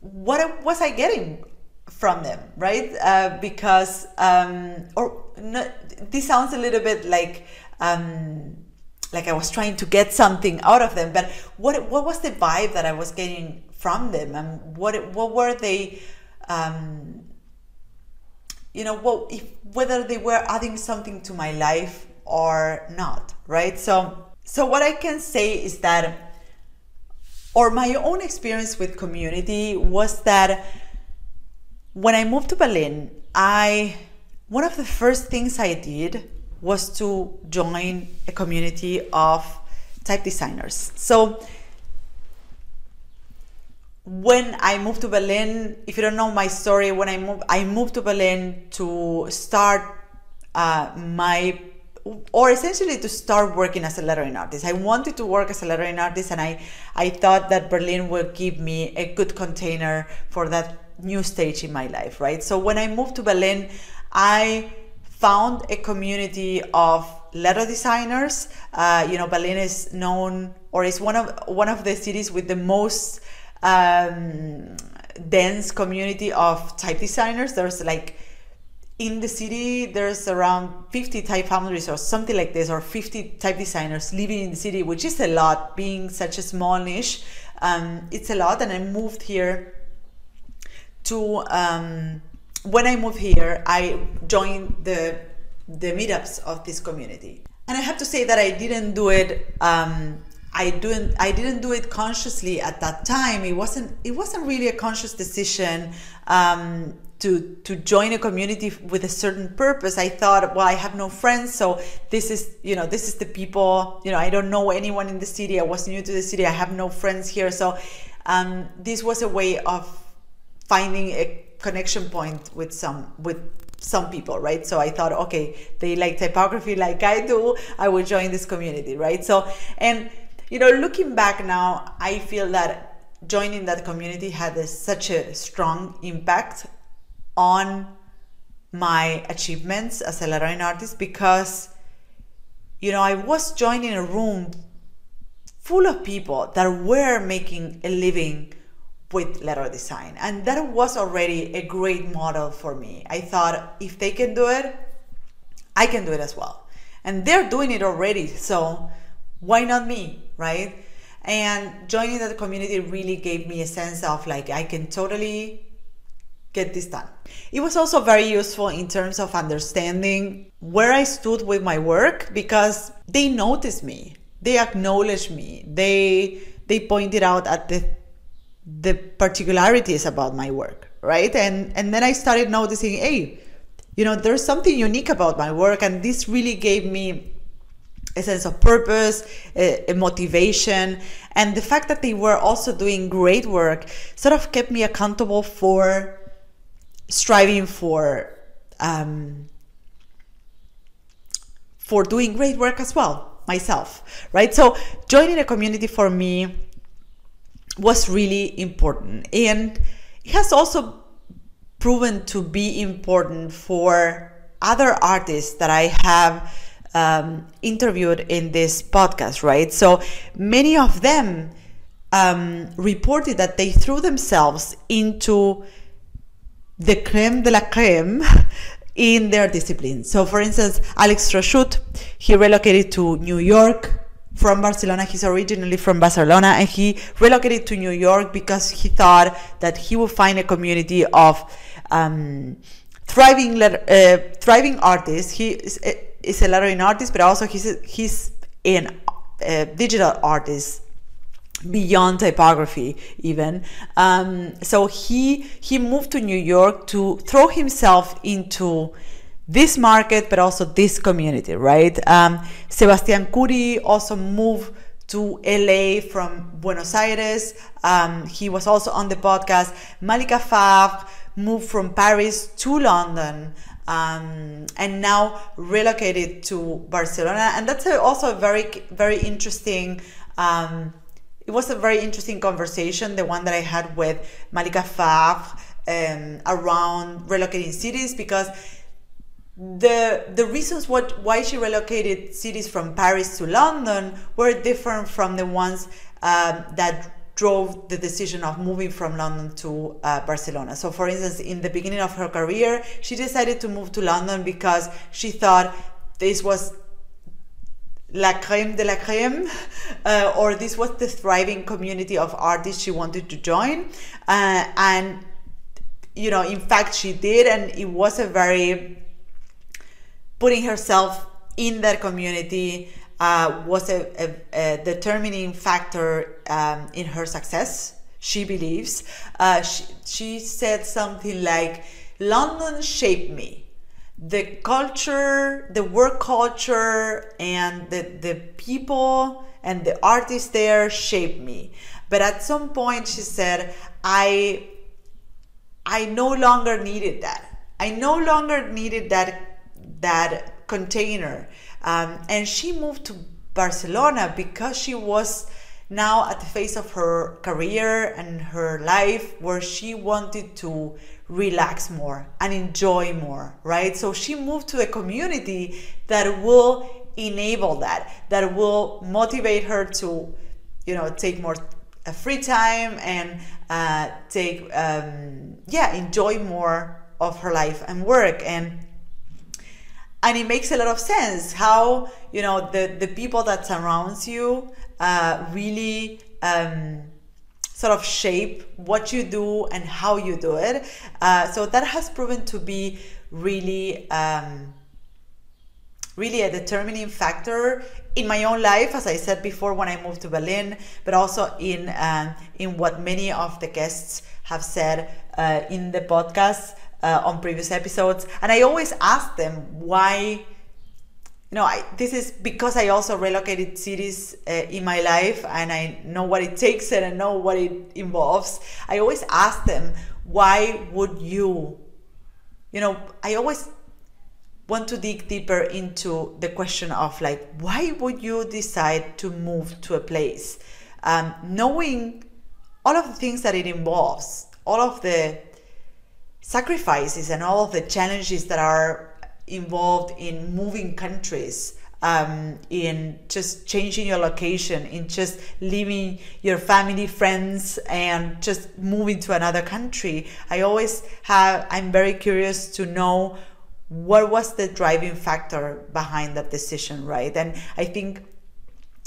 what 0.00 0.62
was 0.64 0.80
i 0.82 0.90
getting 0.90 1.44
from 1.90 2.22
them 2.22 2.38
right? 2.56 2.92
Uh, 3.02 3.38
because 3.40 4.06
um, 4.18 4.88
or 4.96 5.24
no, 5.38 5.70
this 6.10 6.26
sounds 6.26 6.52
a 6.52 6.58
little 6.58 6.80
bit 6.80 7.04
like 7.04 7.46
um, 7.80 8.56
like 9.12 9.28
I 9.28 9.32
was 9.32 9.50
trying 9.50 9.76
to 9.76 9.86
get 9.86 10.12
something 10.12 10.60
out 10.62 10.82
of 10.82 10.94
them. 10.94 11.12
But 11.12 11.30
what 11.56 11.88
what 11.90 12.04
was 12.04 12.20
the 12.20 12.30
vibe 12.30 12.72
that 12.74 12.84
I 12.84 12.92
was 12.92 13.12
getting 13.12 13.64
from 13.72 14.12
them, 14.12 14.34
and 14.34 14.76
what 14.76 15.12
what 15.14 15.34
were 15.34 15.54
they? 15.54 16.00
Um, 16.48 17.24
you 18.74 18.84
know, 18.84 18.96
what 18.96 19.32
if 19.32 19.44
whether 19.72 20.04
they 20.04 20.18
were 20.18 20.42
adding 20.48 20.76
something 20.76 21.20
to 21.22 21.34
my 21.34 21.52
life 21.52 22.06
or 22.24 22.86
not, 22.96 23.34
right? 23.46 23.78
So 23.78 24.28
so 24.44 24.66
what 24.66 24.82
I 24.82 24.92
can 24.92 25.20
say 25.20 25.62
is 25.62 25.80
that, 25.80 26.34
or 27.54 27.70
my 27.70 27.94
own 27.94 28.22
experience 28.22 28.78
with 28.78 28.96
community 28.96 29.76
was 29.76 30.22
that 30.22 30.64
when 31.92 32.14
I 32.14 32.24
moved 32.24 32.48
to 32.50 32.56
Berlin, 32.56 33.10
I 33.34 33.96
one 34.48 34.64
of 34.64 34.76
the 34.76 34.84
first 34.84 35.26
things 35.26 35.58
I 35.58 35.74
did 35.74 36.30
was 36.60 36.96
to 36.98 37.38
join 37.48 38.08
a 38.26 38.32
community 38.32 39.08
of 39.12 39.44
type 40.04 40.24
designers. 40.24 40.92
So 40.96 41.44
when 44.04 44.56
I 44.60 44.78
moved 44.78 45.02
to 45.02 45.08
Berlin, 45.08 45.76
if 45.86 45.96
you 45.96 46.02
don't 46.02 46.16
know 46.16 46.30
my 46.30 46.46
story, 46.46 46.92
when 46.92 47.08
I 47.08 47.18
moved, 47.18 47.42
I 47.48 47.64
moved 47.64 47.94
to 47.94 48.02
Berlin 48.02 48.64
to 48.72 49.26
start 49.28 49.82
uh, 50.54 50.90
my, 50.96 51.60
or 52.32 52.50
essentially 52.50 52.96
to 52.98 53.08
start 53.08 53.54
working 53.54 53.84
as 53.84 53.98
a 53.98 54.02
lettering 54.02 54.34
artist. 54.34 54.64
I 54.64 54.72
wanted 54.72 55.16
to 55.18 55.26
work 55.26 55.50
as 55.50 55.62
a 55.62 55.66
lettering 55.66 55.98
artist, 55.98 56.32
and 56.32 56.40
I, 56.40 56.60
I 56.96 57.10
thought 57.10 57.50
that 57.50 57.68
Berlin 57.68 58.08
would 58.08 58.34
give 58.34 58.58
me 58.58 58.96
a 58.96 59.14
good 59.14 59.36
container 59.36 60.08
for 60.30 60.48
that 60.48 60.78
new 61.00 61.22
stage 61.22 61.62
in 61.62 61.72
my 61.72 61.86
life, 61.88 62.20
right? 62.20 62.42
So 62.42 62.58
when 62.58 62.78
I 62.78 62.88
moved 62.88 63.14
to 63.16 63.22
Berlin, 63.22 63.68
I 64.10 64.72
found 65.18 65.62
a 65.68 65.76
community 65.76 66.62
of 66.72 67.04
letter 67.34 67.66
designers. 67.66 68.48
Uh, 68.72 69.06
you 69.10 69.18
know, 69.18 69.26
Berlin 69.26 69.56
is 69.56 69.92
known 69.92 70.54
or 70.70 70.84
is 70.84 71.00
one 71.00 71.16
of 71.16 71.26
one 71.46 71.68
of 71.68 71.82
the 71.84 71.96
cities 71.96 72.30
with 72.30 72.46
the 72.46 72.56
most 72.56 73.20
um, 73.62 74.76
dense 75.28 75.72
community 75.72 76.32
of 76.32 76.76
type 76.76 77.00
designers. 77.00 77.54
There's 77.54 77.84
like 77.84 78.16
in 78.98 79.20
the 79.20 79.28
city 79.28 79.86
there's 79.86 80.26
around 80.26 80.72
50 80.90 81.22
type 81.22 81.46
foundries 81.46 81.88
or 81.88 81.96
something 81.96 82.36
like 82.36 82.52
this 82.52 82.68
or 82.68 82.80
50 82.80 83.36
type 83.38 83.56
designers 83.56 84.12
living 84.12 84.40
in 84.40 84.50
the 84.50 84.56
city 84.56 84.82
which 84.82 85.04
is 85.04 85.20
a 85.20 85.28
lot 85.28 85.76
being 85.76 86.10
such 86.10 86.36
a 86.36 86.42
small 86.42 86.82
niche 86.82 87.22
um, 87.62 88.08
it's 88.10 88.28
a 88.30 88.34
lot 88.34 88.60
and 88.60 88.72
i 88.72 88.78
moved 88.80 89.22
here 89.22 89.72
to 91.04 91.44
um, 91.50 92.20
when 92.64 92.86
I 92.86 92.96
moved 92.96 93.18
here, 93.18 93.62
I 93.66 94.06
joined 94.26 94.76
the 94.84 95.18
the 95.68 95.92
meetups 95.92 96.40
of 96.44 96.64
this 96.64 96.80
community, 96.80 97.42
and 97.66 97.76
I 97.76 97.80
have 97.80 97.98
to 97.98 98.04
say 98.04 98.24
that 98.24 98.38
I 98.38 98.50
didn't 98.50 98.94
do 98.94 99.10
it. 99.10 99.54
Um, 99.60 100.22
I 100.52 100.70
didn't. 100.70 101.14
I 101.18 101.32
didn't 101.32 101.60
do 101.60 101.72
it 101.72 101.90
consciously 101.90 102.60
at 102.60 102.80
that 102.80 103.04
time. 103.04 103.44
It 103.44 103.52
wasn't. 103.52 103.96
It 104.04 104.12
wasn't 104.12 104.46
really 104.46 104.68
a 104.68 104.76
conscious 104.76 105.14
decision. 105.14 105.92
Um, 106.26 106.94
to 107.18 107.56
to 107.64 107.74
join 107.74 108.12
a 108.12 108.18
community 108.18 108.72
with 108.88 109.02
a 109.02 109.08
certain 109.08 109.52
purpose 109.56 109.98
i 109.98 110.08
thought 110.08 110.54
well 110.54 110.66
i 110.66 110.74
have 110.74 110.94
no 110.94 111.08
friends 111.08 111.52
so 111.52 111.80
this 112.10 112.30
is 112.30 112.54
you 112.62 112.76
know 112.76 112.86
this 112.86 113.08
is 113.08 113.16
the 113.16 113.26
people 113.26 114.00
you 114.04 114.12
know 114.12 114.18
i 114.18 114.30
don't 114.30 114.48
know 114.48 114.70
anyone 114.70 115.08
in 115.08 115.18
the 115.18 115.26
city 115.26 115.58
i 115.58 115.62
was 115.64 115.88
new 115.88 116.00
to 116.00 116.12
the 116.12 116.22
city 116.22 116.46
i 116.46 116.50
have 116.50 116.72
no 116.72 116.88
friends 116.88 117.28
here 117.28 117.50
so 117.50 117.76
um, 118.26 118.68
this 118.78 119.02
was 119.02 119.22
a 119.22 119.28
way 119.28 119.58
of 119.58 119.84
finding 120.68 121.08
a 121.08 121.47
connection 121.60 122.08
point 122.10 122.50
with 122.54 122.72
some 122.72 123.12
with 123.18 123.38
some 123.80 124.10
people 124.10 124.38
right? 124.38 124.66
So 124.66 124.78
i 124.80 124.90
thought 124.90 125.12
okay 125.12 125.54
they 125.78 125.96
like 125.96 126.18
typography 126.18 126.74
like 126.74 127.02
i 127.02 127.26
do 127.26 127.56
i 127.78 127.88
will 127.88 128.04
join 128.04 128.30
this 128.30 128.44
community 128.44 128.96
right? 128.96 129.24
So 129.24 129.48
and 129.78 130.10
you 130.50 130.58
know 130.58 130.70
looking 130.70 131.14
back 131.14 131.44
now 131.44 131.94
i 132.00 132.18
feel 132.18 132.48
that 132.52 132.88
joining 133.26 133.66
that 133.66 133.84
community 133.84 134.30
had 134.30 134.56
a, 134.56 134.66
such 134.66 135.10
a 135.10 135.34
strong 135.34 135.98
impact 136.02 136.66
on 137.36 137.86
my 138.72 139.24
achievements 139.28 140.00
as 140.00 140.22
a 140.22 140.26
lettering 140.26 140.60
artist 140.60 140.98
because 140.98 141.68
you 142.80 142.92
know 142.92 143.00
i 143.00 143.14
was 143.14 143.52
joining 143.54 143.92
a 143.94 144.02
room 144.02 144.50
full 145.58 145.86
of 145.86 146.04
people 146.04 146.50
that 146.54 146.66
were 146.66 147.18
making 147.18 147.80
a 147.84 147.88
living 147.88 148.52
with 149.12 149.40
letter 149.42 149.68
design. 149.68 150.16
And 150.20 150.44
that 150.44 150.68
was 150.68 150.96
already 150.96 151.54
a 151.54 151.66
great 151.66 152.12
model 152.12 152.50
for 152.50 152.74
me. 152.74 153.04
I 153.08 153.20
thought 153.20 153.76
if 153.80 153.98
they 153.98 154.10
can 154.10 154.34
do 154.34 154.48
it 154.48 154.76
i 155.78 155.86
can 155.86 156.04
do 156.04 156.12
it 156.12 156.20
as 156.20 156.36
well. 156.36 156.66
And 157.04 157.24
they're 157.24 157.48
doing 157.48 157.70
it 157.70 157.82
already 157.82 158.26
so 158.26 158.90
why 159.40 159.64
not 159.64 159.86
me 159.86 160.24
right? 160.36 160.84
And 161.22 161.88
joining 161.88 162.18
that 162.18 162.36
community 162.38 162.80
really 162.80 163.16
gave 163.16 163.46
me 163.46 163.62
a 163.62 163.66
sense 163.66 164.02
of 164.02 164.26
like 164.26 164.50
i 164.50 164.62
can 164.64 164.88
totally 164.88 165.64
get 166.52 166.74
this 166.74 166.86
done. 166.86 167.08
It 167.52 167.60
was 167.60 167.76
also 167.76 168.00
very 168.00 168.24
useful 168.24 168.68
in 168.68 168.88
terms 168.88 169.18
of 169.18 169.34
understanding 169.34 170.50
where 170.60 170.92
I 170.92 171.04
stood 171.04 171.46
with 171.46 171.62
my 171.62 171.78
work 171.78 172.30
because 172.32 172.90
they 173.06 173.28
noticed 173.28 173.84
me, 173.84 174.16
they 174.42 174.58
acknowledged 174.58 175.30
me, 175.30 175.64
they 175.66 176.40
they 176.66 176.80
pointed 176.80 177.22
out 177.22 177.46
at 177.46 177.68
the 177.68 177.84
the 178.80 178.94
particularities 178.94 180.04
about 180.06 180.34
my 180.34 180.50
work, 180.50 180.90
right? 181.00 181.34
And 181.34 181.72
and 181.76 181.92
then 181.92 182.04
I 182.04 182.12
started 182.12 182.50
noticing, 182.50 182.94
hey, 182.94 183.40
you 183.96 184.04
know, 184.04 184.14
there's 184.14 184.44
something 184.44 184.78
unique 184.78 185.08
about 185.08 185.38
my 185.38 185.50
work, 185.50 185.82
and 185.82 186.02
this 186.02 186.28
really 186.28 186.54
gave 186.54 186.84
me 186.84 187.34
a 188.16 188.22
sense 188.22 188.44
of 188.44 188.60
purpose, 188.60 189.22
a, 189.56 189.84
a, 189.90 189.94
motivation, 189.94 190.98
and 191.32 191.54
the 191.54 191.62
fact 191.62 191.88
that 191.88 192.02
they 192.02 192.14
were 192.14 192.36
also 192.36 192.74
doing 192.74 193.08
great 193.08 193.46
work 193.46 193.86
sort 194.16 194.32
of 194.32 194.50
kept 194.52 194.70
me 194.70 194.82
accountable 194.82 195.42
for 195.42 196.18
striving 197.08 197.66
for 197.66 198.34
um, 198.80 199.46
for 201.78 202.02
doing 202.02 202.36
great 202.36 202.58
work 202.58 202.80
as 202.80 202.94
well 202.94 203.40
myself 203.48 204.28
right 204.32 204.52
so 204.52 204.76
joining 205.08 205.38
a 205.38 205.44
community 205.44 205.86
for 205.86 206.10
me 206.10 206.67
was 207.78 208.08
really 208.08 208.58
important. 208.60 209.28
And 209.32 209.78
it 210.24 210.32
has 210.32 210.52
also 210.52 211.02
proven 211.78 212.24
to 212.26 212.42
be 212.42 212.80
important 212.80 213.52
for 213.52 214.32
other 214.60 214.92
artists 215.00 215.54
that 215.54 215.70
i 215.70 215.82
have 216.02 216.52
um, 216.94 217.46
interviewed 217.62 218.20
in 218.28 218.50
this 218.50 218.82
podcast 218.82 219.42
right? 219.42 219.72
So 219.72 220.00
many 220.34 220.76
of 220.76 221.00
them 221.00 221.50
um, 222.12 222.68
reported 222.76 223.36
that 223.36 223.56
they 223.56 223.70
threw 223.70 224.00
themselves 224.00 224.76
into 224.88 225.64
the 226.78 226.96
creme 226.96 227.42
de 227.42 227.50
la 227.50 227.60
creme 227.60 228.22
in 228.94 229.30
their 229.30 229.48
discipline. 229.48 230.02
So, 230.04 230.24
for 230.24 230.40
instance, 230.40 230.80
Alex 230.96 231.30
Trochut, 231.30 231.78
he 232.18 232.34
relocated 232.34 232.90
to 232.92 233.16
New 233.18 233.38
York 233.38 234.07
from 234.38 234.60
Barcelona. 234.62 235.04
He's 235.04 235.24
originally 235.24 235.76
from 235.76 235.98
Barcelona 235.98 236.48
and 236.58 236.68
he 236.68 236.96
relocated 237.18 237.66
to 237.66 237.76
New 237.76 237.90
York 237.90 238.32
because 238.32 238.70
he 238.70 238.88
thought 238.88 239.36
that 239.60 239.76
he 239.76 239.96
would 239.96 240.12
find 240.12 240.38
a 240.38 240.44
community 240.44 241.04
of 241.06 241.34
um, 241.90 242.56
thriving 243.06 243.60
uh, 243.60 244.18
thriving 244.40 244.78
artists. 244.78 245.32
He 245.32 245.50
is 245.50 245.80
a, 245.84 245.92
is 246.22 246.40
a 246.42 246.48
lettering 246.48 246.80
artist, 246.80 247.12
but 247.12 247.20
also 247.20 247.46
he's, 247.46 247.66
a, 247.66 247.74
he's 247.84 248.30
an 248.64 249.00
uh, 249.44 249.64
digital 249.64 250.12
artist 250.22 250.82
beyond 251.72 252.20
typography 252.20 252.96
even 253.18 253.64
um, 253.96 254.54
so 254.62 254.86
he 254.86 255.42
he 255.60 255.76
moved 255.76 256.12
to 256.12 256.20
new 256.20 256.36
york 256.36 256.86
to 256.86 257.16
throw 257.26 257.48
himself 257.48 258.14
into 258.22 258.92
this 259.48 259.78
market 259.78 260.28
but 260.30 260.38
also 260.38 260.64
this 260.64 260.98
community 260.98 261.54
right 261.54 261.98
um, 262.06 262.38
sebastian 262.68 263.26
curi 263.26 263.80
also 263.82 264.14
moved 264.14 264.72
to 265.08 265.40
LA 265.42 266.02
from 266.02 266.50
Buenos 266.60 266.94
Aires. 266.94 267.54
Um, 267.82 268.26
he 268.26 268.50
was 268.50 268.66
also 268.66 268.90
on 268.90 269.08
the 269.08 269.16
podcast. 269.16 269.74
Malika 270.02 270.38
Favre 270.38 271.08
moved 271.34 271.66
from 271.66 271.94
Paris 271.94 272.48
to 272.56 272.78
London 272.78 273.54
um, 273.86 274.66
and 274.76 275.00
now 275.00 275.40
relocated 275.56 276.42
to 276.42 276.86
Barcelona. 276.90 277.52
And 277.54 277.66
that's 277.66 277.86
a, 277.86 277.98
also 277.98 278.36
a 278.36 278.38
very, 278.38 278.66
very 278.90 279.16
interesting 279.18 280.02
um, 280.36 280.92
it 281.46 281.50
was 281.50 281.70
a 281.70 281.74
very 281.74 281.98
interesting 282.00 282.40
conversation, 282.40 283.16
the 283.16 283.24
one 283.24 283.46
that 283.46 283.54
I 283.54 283.62
had 283.62 283.96
with 283.96 284.46
Malika 284.52 284.82
Favre 284.82 285.42
um, 285.88 286.42
around 286.44 287.26
relocating 287.26 287.72
cities 287.72 288.14
because 288.14 288.48
the 289.58 290.24
the 290.36 290.46
reasons 290.46 290.88
what 290.88 291.20
why 291.24 291.42
she 291.42 291.58
relocated 291.58 292.32
cities 292.32 292.68
from 292.68 292.94
Paris 292.94 293.38
to 293.38 293.46
London 293.46 294.14
were 294.36 294.52
different 294.62 295.08
from 295.08 295.36
the 295.36 295.44
ones 295.44 295.88
um, 296.22 296.64
that 296.76 297.12
drove 297.34 297.88
the 297.88 297.98
decision 297.98 298.44
of 298.44 298.58
moving 298.58 298.90
from 298.90 299.16
London 299.16 299.54
to 299.56 299.96
uh, 300.02 300.20
Barcelona. 300.26 300.74
So, 300.74 300.90
for 300.90 301.08
instance, 301.08 301.38
in 301.38 301.60
the 301.60 301.70
beginning 301.70 302.00
of 302.00 302.14
her 302.16 302.28
career, 302.28 302.82
she 303.00 303.14
decided 303.14 303.60
to 303.60 303.68
move 303.68 303.92
to 303.92 304.00
London 304.00 304.42
because 304.42 304.88
she 305.12 305.30
thought 305.30 305.74
this 306.18 306.42
was 306.42 306.72
la 308.12 308.32
creme 308.40 308.74
de 308.74 308.84
la 308.84 308.96
creme, 308.96 309.48
uh, 310.04 310.34
or 310.36 310.56
this 310.56 310.76
was 310.76 310.96
the 310.96 311.06
thriving 311.06 311.64
community 311.64 312.18
of 312.18 312.34
artists 312.36 312.82
she 312.82 312.90
wanted 312.90 313.28
to 313.28 313.36
join. 313.36 313.88
Uh, 314.26 314.64
and, 314.76 315.24
you 316.16 316.30
know, 316.30 316.42
in 316.42 316.58
fact, 316.58 316.92
she 316.92 317.12
did, 317.12 317.46
and 317.46 317.70
it 317.78 317.86
was 317.86 318.18
a 318.18 318.26
very 318.26 318.98
putting 320.38 320.64
herself 320.64 321.26
in 321.56 321.80
that 321.80 322.00
community 322.00 322.92
uh, 323.20 323.62
was 323.66 323.90
a, 323.90 324.12
a, 324.22 324.34
a, 324.52 324.84
determining 324.84 325.52
factor 325.52 326.40
um, 326.48 326.88
in 326.94 327.06
her 327.06 327.26
success. 327.26 327.96
She 328.20 328.44
believes. 328.44 329.02
Uh, 329.38 329.62
she, 329.62 329.84
she 330.04 330.38
said 330.38 330.84
something 330.84 331.42
like, 331.42 331.84
London 332.20 332.82
shaped 332.82 333.32
me 333.32 333.68
the 334.18 334.58
culture, 334.64 335.70
the 335.72 335.84
work 335.84 336.18
culture, 336.18 337.32
and 337.38 337.88
the, 337.88 338.02
the 338.20 338.34
people 338.56 339.44
and 339.62 339.84
the 339.84 339.98
artists 340.02 340.48
there 340.48 340.90
shaped 340.90 341.40
me. 341.40 341.72
But 342.08 342.22
at 342.22 342.42
some 342.42 342.70
point, 342.70 343.06
she 343.06 343.20
said, 343.20 343.74
I, 344.02 344.68
I 345.86 346.06
no 346.06 346.32
longer 346.32 346.82
needed 346.82 347.22
that. 347.22 347.44
I 347.78 347.90
no 347.90 348.18
longer 348.18 348.72
needed 348.72 349.10
that, 349.10 349.47
that 350.00 350.66
container. 350.66 351.48
Um, 351.82 352.18
and 352.28 352.46
she 352.46 352.72
moved 352.72 353.04
to 353.06 353.14
Barcelona 353.54 354.32
because 354.36 354.76
she 354.76 354.94
was 354.94 355.50
now 355.90 356.28
at 356.28 356.38
the 356.40 356.46
phase 356.46 356.76
of 356.76 356.92
her 356.92 357.38
career 357.42 358.12
and 358.14 358.40
her 358.40 358.78
life 358.80 359.40
where 359.40 359.60
she 359.60 359.94
wanted 359.94 360.54
to 360.56 360.96
relax 361.28 361.90
more 361.90 362.26
and 362.40 362.52
enjoy 362.52 363.12
more, 363.14 363.58
right? 363.64 363.96
So 363.96 364.12
she 364.12 364.34
moved 364.34 364.68
to 364.68 364.82
a 364.82 364.86
community 364.86 365.80
that 366.06 366.42
will 366.42 367.08
enable 367.16 367.76
that, 367.76 368.12
that 368.28 368.54
will 368.54 369.02
motivate 369.06 369.64
her 369.64 369.84
to, 369.84 370.32
you 370.86 370.94
know, 370.94 371.10
take 371.10 371.40
more 371.40 371.56
uh, 372.06 372.12
free 372.12 372.38
time 372.38 372.98
and 373.00 373.40
uh, 373.70 374.10
take, 374.28 374.70
um, 374.74 375.56
yeah, 375.66 375.94
enjoy 375.94 376.38
more 376.38 377.04
of 377.20 377.40
her 377.40 377.52
life 377.52 377.82
and 377.88 378.04
work. 378.04 378.42
And 378.44 378.86
and 380.22 380.36
it 380.36 380.46
makes 380.46 380.72
a 380.72 380.76
lot 380.76 380.88
of 380.88 380.98
sense 380.98 381.52
how 381.52 382.10
you 382.32 382.42
know 382.42 382.70
the 382.72 382.96
the 382.98 383.08
people 383.08 383.42
that 383.44 383.66
surrounds 383.66 384.26
you 384.26 384.70
uh, 385.00 385.44
really 385.52 386.20
um, 386.42 387.02
sort 387.78 387.92
of 387.92 388.04
shape 388.04 388.64
what 388.74 389.12
you 389.12 389.22
do 389.22 389.66
and 389.66 389.84
how 389.84 390.16
you 390.16 390.36
do 390.36 390.56
it. 390.56 390.84
Uh, 391.20 391.46
so 391.52 391.64
that 391.64 391.86
has 391.86 392.10
proven 392.10 392.44
to 392.44 392.58
be 392.58 392.98
really, 393.30 394.10
um, 394.10 394.74
really 396.16 396.42
a 396.42 396.50
determining 396.50 397.08
factor 397.08 397.84
in 398.16 398.26
my 398.26 398.42
own 398.42 398.60
life, 398.60 398.96
as 398.96 399.06
I 399.06 399.14
said 399.14 399.44
before 399.44 399.74
when 399.74 399.86
I 399.86 400.02
moved 400.02 400.22
to 400.22 400.28
Berlin, 400.28 400.76
but 401.04 401.14
also 401.14 401.54
in 401.60 401.88
um, 401.96 402.34
in 402.58 402.76
what 402.76 403.00
many 403.00 403.30
of 403.30 403.60
the 403.60 403.68
guests 403.68 404.22
have 404.42 404.64
said 404.64 405.08
uh, 405.36 405.60
in 405.70 405.92
the 405.92 406.00
podcast 406.00 406.74
uh, 407.02 407.22
on 407.24 407.40
previous 407.40 407.70
episodes, 407.70 408.26
and 408.42 408.50
I 408.52 408.62
always 408.62 408.92
ask 409.00 409.36
them 409.36 409.80
why. 409.80 410.44
You 411.50 411.54
know, 411.54 411.64
I, 411.64 411.82
this 411.96 412.12
is 412.12 412.30
because 412.30 412.76
I 412.76 412.88
also 412.88 413.16
relocated 413.16 413.78
cities 413.78 414.36
uh, 414.46 414.50
in 414.68 414.84
my 414.84 415.00
life, 415.00 415.46
and 415.48 415.72
I 415.72 415.98
know 416.04 416.24
what 416.24 416.42
it 416.42 416.58
takes 416.58 416.92
and 416.92 417.06
I 417.06 417.10
know 417.10 417.38
what 417.38 417.56
it 417.56 417.72
involves. 417.94 418.60
I 418.86 418.98
always 418.98 419.24
ask 419.30 419.64
them, 419.64 419.94
why 420.24 420.86
would 420.92 421.22
you? 421.22 421.78
You 422.70 422.82
know, 422.82 423.00
I 423.22 423.36
always 423.36 423.70
want 424.68 424.88
to 424.88 424.98
dig 424.98 425.26
deeper 425.26 425.60
into 425.60 426.36
the 426.40 426.50
question 426.50 426.92
of 426.92 427.18
like, 427.22 427.48
why 427.60 427.92
would 427.92 428.22
you 428.22 428.44
decide 428.44 429.16
to 429.16 429.30
move 429.30 429.80
to 429.80 429.94
a 429.94 430.00
place, 430.00 430.58
um, 431.02 431.34
knowing 431.42 432.22
all 432.84 432.94
of 432.94 433.06
the 433.06 433.14
things 433.14 433.40
that 433.42 433.54
it 433.54 433.66
involves, 433.66 434.46
all 434.66 434.80
of 434.80 435.00
the 435.00 435.38
sacrifices 436.40 437.30
and 437.30 437.42
all 437.42 437.64
of 437.64 437.72
the 437.72 437.82
challenges 437.82 438.46
that 438.46 438.58
are 438.58 439.14
involved 439.46 440.14
in 440.18 440.54
moving 440.54 440.94
countries 440.94 441.78
um, 442.02 442.58
in 442.70 443.18
just 443.28 443.66
changing 443.66 444.06
your 444.06 444.18
location, 444.18 444.86
in 444.86 445.08
just 445.08 445.40
leaving 445.60 446.18
your 446.42 446.58
family, 446.58 447.06
friends, 447.06 447.78
and 447.88 448.40
just 448.40 448.78
moving 448.78 449.18
to 449.20 449.34
another 449.34 449.62
country. 449.62 450.28
I 450.48 450.60
always 450.60 451.02
have, 451.22 451.66
I'm 451.70 451.90
very 451.90 452.14
curious 452.14 452.70
to 452.76 452.86
know 452.86 453.36
what 453.88 454.30
was 454.30 454.54
the 454.54 454.68
driving 454.68 455.14
factor 455.14 455.84
behind 455.92 456.36
that 456.36 456.50
decision, 456.50 457.04
right? 457.04 457.34
And 457.36 457.56
I 457.76 457.84
think 457.84 458.22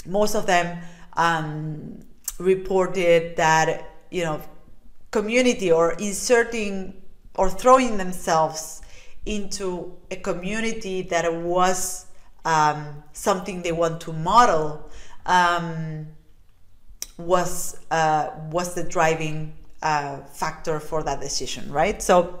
most 0.04 0.34
of 0.34 0.46
them 0.46 0.82
um, 1.14 2.00
reported 2.38 3.36
that, 3.36 3.88
you 4.10 4.24
know, 4.24 4.42
community 5.10 5.70
or 5.70 5.92
inserting 5.92 7.01
or 7.34 7.48
throwing 7.48 7.96
themselves 7.96 8.82
into 9.24 9.96
a 10.10 10.16
community 10.16 11.02
that 11.02 11.32
was 11.32 12.06
um, 12.44 13.02
something 13.12 13.62
they 13.62 13.72
want 13.72 14.00
to 14.00 14.12
model 14.12 14.90
um, 15.26 16.06
was 17.18 17.78
uh, 17.90 18.30
was 18.50 18.74
the 18.74 18.82
driving 18.82 19.52
uh, 19.82 20.18
factor 20.24 20.80
for 20.80 21.02
that 21.02 21.20
decision, 21.20 21.70
right? 21.72 22.02
So. 22.02 22.40